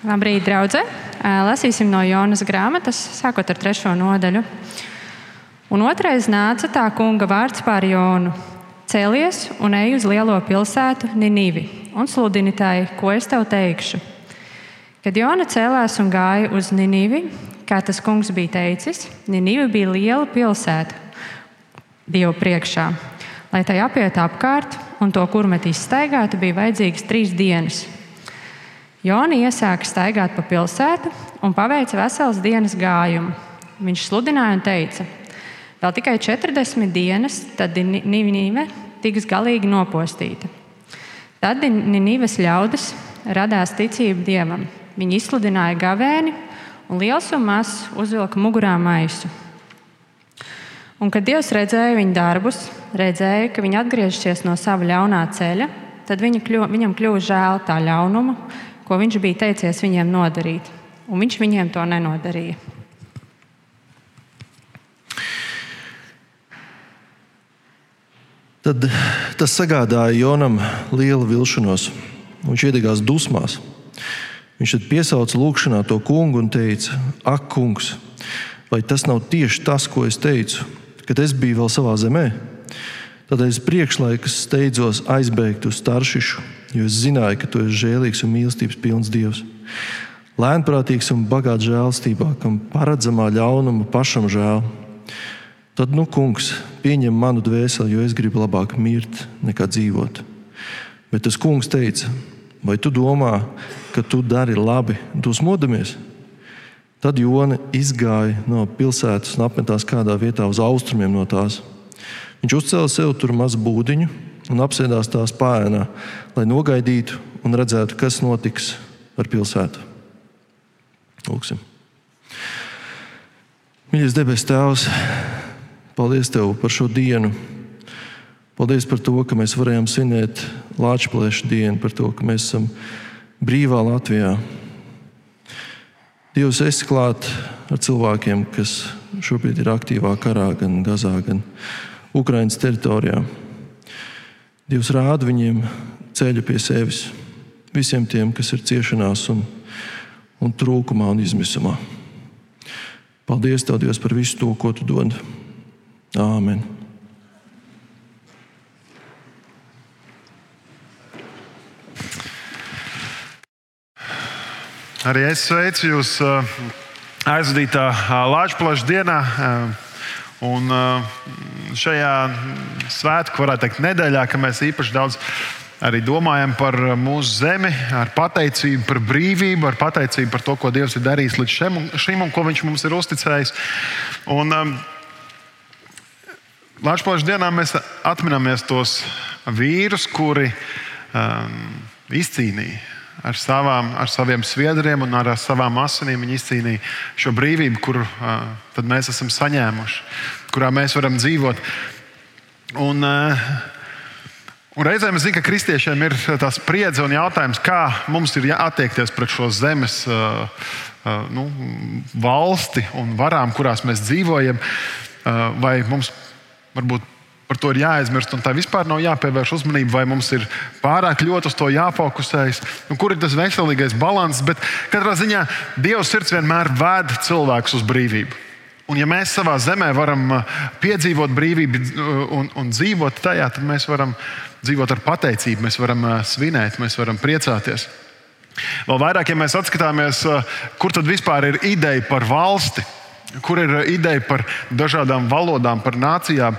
Labrīt, 0.00 0.46
draugi! 0.46 0.80
Lasīsim 1.20 1.90
no 1.92 1.98
Jonas 2.08 2.40
grāmatas, 2.48 2.96
sākot 3.18 3.50
ar 3.52 3.58
trešo 3.60 3.90
nodaļu. 3.92 4.40
Un 5.76 5.84
otrais 5.84 6.24
nāca 6.32 6.70
tā 6.72 6.86
kunga 6.96 7.28
vārds 7.28 7.60
pār 7.66 7.84
Jonu: 7.84 8.32
Cēlies 8.88 9.50
un 9.60 9.76
ej 9.76 9.98
uz 9.98 10.06
lielo 10.08 10.38
pilsētu 10.48 11.12
Ninivi 11.20 11.66
un 11.92 12.08
sludini 12.08 12.56
tai, 12.56 12.88
ko 12.96 13.12
es 13.12 13.28
tev 13.28 13.44
teikšu. 13.52 14.00
Kad 15.04 15.20
Jona 15.20 15.44
cēlās 15.44 16.00
un 16.00 16.08
gāja 16.08 16.48
uz 16.48 16.72
Ninivi, 16.72 17.26
kā 17.68 17.84
tas 17.84 18.00
kungs 18.00 18.32
bija 18.32 18.56
teicis, 18.56 19.04
Ninivi 19.28 19.68
bija 19.68 19.92
liela 19.92 20.24
pilsēta 20.32 20.96
Dievu 22.08 22.32
priekšā. 22.40 22.88
Lai 23.52 23.66
tai 23.68 23.82
apiet 23.84 24.16
apkārt 24.16 24.80
un 25.04 25.12
to 25.12 25.28
kurmeti 25.28 25.76
izstaigātu, 25.76 26.40
bija 26.40 26.62
vajadzīgas 26.64 27.04
trīs 27.04 27.36
dienas. 27.36 27.84
Joni 29.00 29.38
iesāka 29.46 29.86
staigāt 29.88 30.34
pa 30.36 30.42
pilsētu 30.44 31.08
un 31.40 31.54
paveica 31.56 31.96
veselas 32.02 32.40
dienas 32.44 32.74
gājumu. 32.76 33.32
Viņš 33.80 34.02
sludināja 34.10 34.58
un 34.58 34.60
teica, 34.60 35.06
vēl 35.80 35.94
tikai 35.96 36.18
40 36.20 36.92
dienas, 36.92 37.38
tad 37.56 37.78
Nīve 37.80 38.66
tiks 39.00 39.24
galīgi 39.24 39.70
nopostīta. 39.70 40.50
Tad 41.40 41.64
Nīves 41.64 42.36
ļaudis 42.44 42.90
radās 43.24 43.72
ticība 43.78 44.20
dievam. 44.26 44.68
Viņi 45.00 45.16
izsludināja 45.16 45.80
gavēni, 45.80 46.34
un 46.92 47.00
liels 47.00 47.32
un 47.32 47.46
mazs 47.48 47.86
uzvilka 47.96 48.36
mugurā 48.36 48.76
maisu. 48.76 49.30
Un, 51.00 51.08
kad 51.08 51.24
Dievs 51.24 51.48
redzēja 51.56 51.96
viņu 51.96 52.12
darbus, 52.12 52.66
redzēja, 52.92 53.48
ka 53.54 53.64
viņi 53.64 53.78
atgriežas 53.80 54.44
no 54.44 54.52
sava 54.60 54.84
ļaunā 54.84 55.22
ceļa, 55.32 55.70
tad 56.04 56.20
viņa 56.20 56.42
kļu, 56.44 56.66
viņam 56.68 56.92
kļuva 56.98 57.22
žēl 57.24 57.62
tā 57.64 57.78
ļaunuma, 57.80 58.34
ko 58.90 58.96
viņš 58.98 59.20
bija 59.22 59.38
teicies 59.44 59.84
viņiem 59.84 60.08
nodarīt, 60.10 60.66
un 61.06 61.22
viņš 61.22 61.36
viņiem 61.38 61.68
to 61.70 61.84
nenodarīja. 61.86 62.56
Tad 68.66 68.88
tas 69.38 69.54
sagādāja 69.54 70.18
Jonam 70.18 70.58
lielu 70.90 71.22
vilšanos. 71.22 71.86
Viņš 72.42 72.66
iedegās 72.66 73.00
dusmās. 73.06 73.60
Viņš 74.58 74.74
tad 74.74 74.90
piesauca 74.90 75.38
lūgšanā 75.38 75.84
to 75.86 76.02
kungu 76.02 76.42
un 76.42 76.50
teica: 76.50 76.98
Ak, 77.22 77.46
kungs, 77.54 77.94
vai 78.74 78.82
tas 78.82 79.06
nav 79.06 79.22
tieši 79.30 79.62
tas, 79.70 79.86
ko 79.86 80.02
es 80.02 80.18
teicu, 80.18 80.66
kad 81.06 81.22
es 81.22 81.30
biju 81.30 81.62
vēl 81.62 81.70
savā 81.70 81.94
zemē? 81.94 82.30
Tad 83.30 83.46
es 83.46 83.62
priekšlaikus 83.62 84.42
steidzos 84.48 85.06
aizbēgt 85.06 85.70
uz 85.70 85.78
Taršišu, 85.86 86.42
jo 86.74 86.86
es 86.86 87.00
zināju, 87.02 87.38
ka 87.40 87.48
tu 87.50 87.62
esi 87.64 87.82
žēlīgs 87.84 88.22
un 88.26 88.32
mīlestības 88.34 88.78
pilns 88.82 89.10
Dievs. 89.12 89.42
Lēnprātīgs 90.40 91.10
un 91.12 91.26
bagāts 91.28 91.66
žēlstībā, 91.68 92.34
kam 92.40 92.58
paredzamā 92.72 93.28
ļaunuma 93.34 93.88
pašam 93.92 94.28
žēl. 94.30 94.62
Tad, 95.76 95.92
nu, 95.96 96.06
kungs, 96.08 96.52
pieņem 96.84 97.14
manu 97.14 97.42
dvēseli, 97.44 97.94
jo 97.94 98.04
es 98.04 98.14
gribu 98.16 98.42
labāk 98.42 98.76
mirt 98.78 99.24
nekā 99.44 99.68
dzīvot. 99.68 100.22
Bet 101.10 101.26
tas 101.26 101.38
kungs 101.40 101.68
teica, 101.70 102.08
vai 102.62 102.78
tu 102.78 102.92
domā, 102.94 103.42
ka 103.94 104.04
tu 104.06 104.22
dari 104.22 104.54
labi, 104.54 104.96
dusmodamies? 105.14 105.96
Tad 107.00 107.16
Jona 107.16 107.56
izgāja 107.72 108.42
no 108.44 108.66
pilsētas 108.68 109.38
un 109.38 109.46
apmetās 109.46 109.86
kādā 109.88 110.14
vietā 110.20 110.44
uz 110.48 110.60
austrumiem 110.60 111.14
no 111.16 111.24
tās. 111.24 111.62
Viņš 112.44 112.56
uzcēla 112.58 112.90
sev 112.92 113.14
tur 113.16 113.32
mazu 113.36 113.60
būdiņu 113.60 114.08
un 114.50 114.62
apsēdās 114.64 115.10
tās 115.12 115.32
pēnā, 115.36 115.86
lai 116.36 116.46
nogaidītu 116.48 117.18
un 117.46 117.56
redzētu, 117.56 117.96
kas 118.00 118.20
notiks 118.24 118.74
ar 119.18 119.28
pilsētu. 119.30 119.82
Lūksim. 121.28 121.60
Mīļais 123.90 124.14
debes 124.14 124.44
Tēvs, 124.46 124.86
paldies 125.98 126.30
Tev 126.32 126.54
par 126.60 126.72
šo 126.72 126.86
dienu. 126.90 127.32
Paldies 128.60 128.84
par 128.86 129.00
to, 129.00 129.16
ka 129.24 129.36
mēs 129.38 129.56
varējām 129.56 129.86
svinēt 129.88 130.42
Latvijas 130.78 131.40
dienu, 131.48 131.78
par 131.80 131.94
to, 131.96 132.10
ka 132.12 132.26
mēs 132.28 132.44
esam 132.44 132.68
brīvā 133.40 133.80
Latvijā. 133.86 134.34
Dievs, 136.36 136.60
esi 136.62 136.86
klāt 136.86 137.26
ar 137.72 137.80
cilvēkiem, 137.82 138.44
kas 138.54 138.92
šobrīd 139.24 139.62
ir 139.62 139.72
aktīvā 139.72 140.12
karā, 140.22 140.50
gan 140.60 140.82
Gazā, 140.86 141.16
gan 141.26 141.40
Ukraiņas 142.14 142.60
teritorijā. 142.62 143.24
Dievs 144.70 144.92
rāda 144.94 145.26
viņiem 145.26 145.64
ceļu 146.14 146.44
pie 146.46 146.54
sevis, 146.62 147.08
visiem 147.74 148.04
tiem, 148.06 148.28
kas 148.30 148.52
ir 148.54 148.60
ciešanās 148.62 149.24
un, 149.32 149.40
un 150.38 150.52
trūkumā 150.54 151.08
un 151.10 151.18
izmisumā. 151.24 151.72
Paldies, 153.26 153.64
Tev, 153.66 153.80
Dievs, 153.82 153.98
par 153.98 154.14
visu 154.14 154.38
to, 154.38 154.52
ko 154.54 154.70
Tu 154.70 154.86
dod. 154.86 155.16
Āmen! 156.14 156.62
Arī 165.10 165.26
es 165.32 165.48
sveicu 165.50 165.96
jūs 165.96 166.16
aizvadītā 167.26 167.90
Latvijas 168.30 168.86
dienā. 168.86 169.22
Un 170.40 170.72
šajā 171.76 172.12
svētku, 172.88 173.42
varētu 173.44 173.66
teikt, 173.66 173.80
nedēļā, 173.84 174.22
kad 174.30 174.40
mēs 174.40 174.62
īpaši 174.64 174.94
daudz 174.94 175.18
arī 175.84 176.00
domājam 176.04 176.54
par 176.56 176.76
mūsu 176.96 177.42
zemi, 177.42 177.68
ar 177.96 178.12
pateicību 178.16 178.86
par 178.88 179.00
brīvību, 179.04 179.68
ar 179.68 179.76
pateicību 179.80 180.32
par 180.32 180.44
to, 180.44 180.56
ko 180.60 180.72
Dievs 180.72 180.96
ir 180.96 181.04
darījis 181.04 181.36
līdz 181.40 181.56
šim, 181.56 181.76
šim 182.00 182.24
un 182.24 182.32
ko 182.32 182.44
Viņš 182.48 182.64
mums 182.68 182.84
ir 182.88 182.96
uzticējis. 182.96 183.52
Un, 184.32 184.52
um, 184.56 184.72
Latvijas 186.84 187.26
dienā 187.28 187.50
mēs 187.52 187.76
atminamies 188.08 188.64
tos 188.64 189.02
vīrus, 189.44 190.08
kuri 190.08 190.48
um, 191.12 191.60
izcīnīja 192.16 192.99
ar, 193.22 193.36
savām, 193.38 193.92
ar 193.98 194.10
saviem 194.10 194.44
sviedriem 194.46 195.04
un 195.06 195.16
ar 195.16 195.32
savām 195.40 195.80
asinīm 195.82 196.24
viņi 196.24 196.38
izcīnīja 196.38 196.82
šo 197.20 197.32
brīvību, 197.36 197.80
kuru 197.84 198.04
uh, 198.04 198.80
mēs 198.86 199.10
esam 199.12 199.30
saņēmuši, 199.32 200.00
kurā 200.54 200.70
mēs 200.74 200.96
varam 200.98 201.18
dzīvot. 201.20 201.60
Un, 202.80 203.04
uh, 203.04 203.44
un 204.78 204.88
reizēm 204.88 205.18
es 205.18 205.26
zinu, 205.26 205.36
ka 205.38 205.44
kristiešiem 205.46 206.06
ir 206.08 206.16
tā 206.40 206.50
spriedze 206.54 207.04
un 207.04 207.14
jautājums, 207.16 207.62
kā 207.62 207.82
mums 208.12 208.36
ir 208.40 208.50
jāattiekties 208.52 209.14
pret 209.16 209.32
šo 209.32 209.50
zemes 209.54 210.02
uh, 210.08 210.46
uh, 211.04 211.22
nu, 211.34 211.48
valsti 212.14 212.86
un 213.00 213.14
varām, 213.20 213.54
kurās 213.56 213.84
mēs 213.88 214.04
dzīvojam, 214.08 214.60
uh, 214.60 215.46
vai 215.60 215.80
mums 215.88 216.12
varbūt 216.76 217.16
par 217.50 217.58
to 217.58 217.72
ir 217.74 217.80
jāaizmirst, 217.82 218.30
un 218.36 218.42
tā 218.44 218.52
vispār 218.54 218.86
nav 218.86 219.00
jāpievērš 219.02 219.56
uzmanība, 219.56 219.96
vai 219.96 220.04
mums 220.06 220.28
ir 220.36 220.44
pārāk 220.78 221.24
ļoti 221.26 221.50
uz 221.50 221.56
to 221.58 221.66
jāfokusējas, 221.74 222.60
un 222.86 222.98
kur 223.00 223.10
ir 223.10 223.18
tas 223.18 223.34
veselīgais 223.34 223.96
līdzsvars. 223.96 224.44
Bet 224.46 224.62
katrā 224.92 225.16
ziņā 225.18 225.40
Dieva 225.74 226.04
sirds 226.06 226.30
vienmēr 226.30 226.70
ved 226.78 227.10
cilvēkus 227.26 227.74
uz 227.80 227.82
brīvību. 227.88 228.38
Un, 228.90 228.98
ja 228.98 229.06
mēs 229.06 229.34
savā 229.34 229.56
zemē 229.62 229.90
varam 229.94 230.30
uh, 230.36 230.54
piedzīvot 230.82 231.34
brīvību 231.34 231.80
uh, 231.80 232.22
un, 232.38 232.52
un 232.58 232.70
dzīvot 232.70 233.18
tajā, 233.22 233.50
tad 233.54 233.66
mēs 233.66 233.88
varam 233.90 234.14
dzīvot 234.62 234.94
ar 234.94 235.02
pateicību, 235.02 235.66
mēs 235.66 235.78
varam 235.82 236.06
uh, 236.06 236.16
svinēt, 236.26 236.78
mēs 236.82 236.98
varam 237.02 237.18
priecāties. 237.18 237.88
Vēl 238.86 238.98
vairāk, 239.02 239.30
ja 239.30 239.38
mēs 239.38 239.54
atskatāmies, 239.58 240.24
kur 240.78 240.92
tad 240.92 241.06
vispār 241.06 241.46
ir 241.52 241.60
ideja 241.70 242.02
par 242.08 242.26
valsti, 242.28 242.82
kur 243.42 243.60
ir 243.62 243.76
ideja 243.90 244.22
par 244.26 244.44
dažādām 244.70 245.28
valodām, 245.30 245.82
par 245.82 245.98
nācijām, 245.98 246.56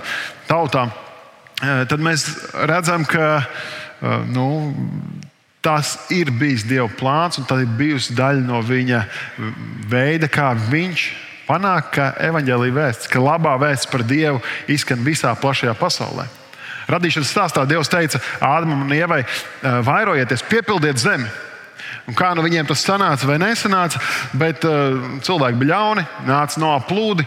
tautām, 0.48 0.92
eh, 1.60 1.84
tad 1.88 2.00
mēs 2.00 2.26
redzam, 2.68 3.04
ka 3.04 3.42
eh, 3.42 4.24
nu, 4.32 4.74
tas 5.62 6.10
ir 6.10 6.30
bijis 6.30 6.64
Dieva 6.66 6.88
plāns 6.88 7.38
un 7.38 7.46
tā 7.46 7.60
ir 7.62 7.76
bijusi 7.78 8.16
daļa 8.18 8.42
no 8.46 8.62
viņa 8.66 9.04
veida, 9.88 10.28
kā 10.28 10.50
viņš 10.58 11.04
panāk, 11.46 11.92
ka 11.94 12.12
evaņģēlīja 12.18 12.74
vēsts, 12.74 13.10
ka 13.10 13.22
labā 13.22 13.54
vēsts 13.60 13.90
par 13.90 14.02
Dievu 14.02 14.40
izskan 14.66 15.04
visā 15.04 15.34
plašajā 15.38 15.74
pasaulē. 15.78 16.26
Radīšanas 16.90 17.30
stāstā 17.30 17.62
Dievs 17.68 17.90
teica 17.90 18.18
Ādamam 18.40 18.86
un 18.86 18.94
Ievai: 18.96 19.22
eh, 19.22 19.80
vairojieties, 19.86 20.42
piepildiet 20.50 20.98
zemi. 20.98 21.28
Un 22.08 22.16
kā 22.18 22.32
nu 22.36 22.44
viņiem 22.44 22.68
tas 22.68 22.84
sanāca 22.84 23.28
vai 23.28 23.38
nesanāca, 23.42 24.00
bet 24.38 24.66
uh, 24.68 25.18
cilvēki 25.24 25.62
bija 25.62 25.76
ļauni, 25.76 26.06
nāca 26.28 26.62
no 26.62 26.74
plūdi 26.88 27.26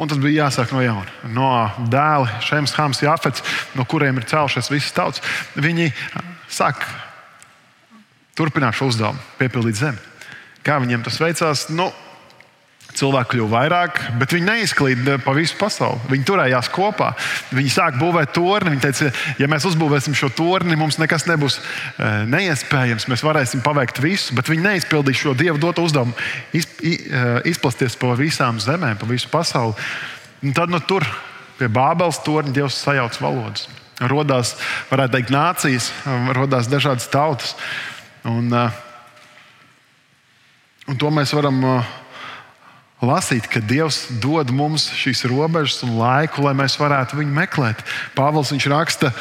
Un 0.00 0.08
tas 0.08 0.18
bija 0.18 0.46
jāsāk 0.46 0.72
no 0.72 0.80
jauna. 0.82 1.10
No 1.30 1.48
dēla, 1.92 2.40
Šems, 2.42 2.72
Hams, 2.74 3.02
Jafets, 3.04 3.44
no 3.76 3.84
kuriem 3.88 4.16
ir 4.18 4.26
cēlušies 4.26 4.70
visas 4.72 4.94
tautas. 4.96 5.22
Viņi 5.54 5.90
sāk 6.50 6.80
turpināt 8.38 8.78
šo 8.78 8.88
uzdevumu, 8.90 9.20
piepildīt 9.38 9.78
zemi. 9.78 10.00
Kā 10.64 10.78
viņiem 10.80 11.04
tas 11.04 11.20
veicās? 11.20 11.66
Nu, 11.74 11.90
Cilvēki 12.92 13.32
kļuva 13.32 13.56
vairāk, 13.56 13.98
bet 14.20 14.34
viņi 14.34 14.44
neizklīda 14.50 15.14
pa 15.24 15.32
visu 15.32 15.56
pasauli. 15.56 15.96
Viņi 16.10 16.26
turējās 16.28 16.68
kopā. 16.74 17.12
Viņi 17.56 17.70
sāk 17.72 17.96
būvēt 17.96 18.34
torni. 18.36 18.74
Viņi 18.74 18.82
teica, 18.84 19.08
ja 19.40 19.48
mēs 19.48 19.64
uzbūvēsim 19.70 20.16
šo 20.18 20.28
torni, 20.36 20.76
mums 20.76 20.98
nekas 21.00 21.24
nebūs 21.30 21.56
e, 21.56 22.10
neiespējams. 22.28 23.08
Mēs 23.08 23.24
varēsim 23.24 23.64
paveikt 23.64 24.02
visu, 24.04 24.36
bet 24.36 24.50
viņi 24.52 24.66
neizpildīs 24.66 25.22
šo 25.22 25.32
dievu 25.38 25.60
doto 25.62 25.86
uzdevumu, 25.88 26.12
iz, 26.52 26.68
i, 26.84 26.98
e, 27.08 27.22
izplasties 27.54 27.96
pa 27.96 28.12
visām 28.18 28.60
zemēm, 28.60 29.00
pa 29.00 29.08
visu 29.08 29.32
pasauli. 29.32 29.72
Un 30.44 30.52
tad 30.52 30.68
nu, 30.68 30.82
tur 30.84 31.06
pie 31.56 31.70
Bābeles 31.72 32.20
torņa 32.26 32.52
Dievs 32.58 32.76
sajauc 32.84 33.16
valodas. 33.24 33.70
Rodās, 34.02 34.52
varētu 34.90 35.16
teikt, 35.16 35.32
nācijas, 35.32 35.88
radās 36.36 36.68
dažādas 36.68 37.08
tautas. 37.08 37.56
Un, 38.28 38.52
un 40.90 40.98
to 41.00 41.12
mēs 41.14 41.32
varam 41.38 41.62
lasīt, 43.02 43.48
ka 43.50 43.60
Dievs 43.60 44.06
dod 44.22 44.52
mums 44.54 44.88
šīs 44.96 45.24
robežas 45.30 45.82
un 45.86 45.96
laiku, 45.98 46.44
lai 46.46 46.54
mēs 46.58 46.78
varētu 46.80 47.18
viņu 47.18 47.34
meklēt. 47.42 47.82
Pāvils 48.18 48.54
viņš 48.54 48.68
raksta. 48.72 49.12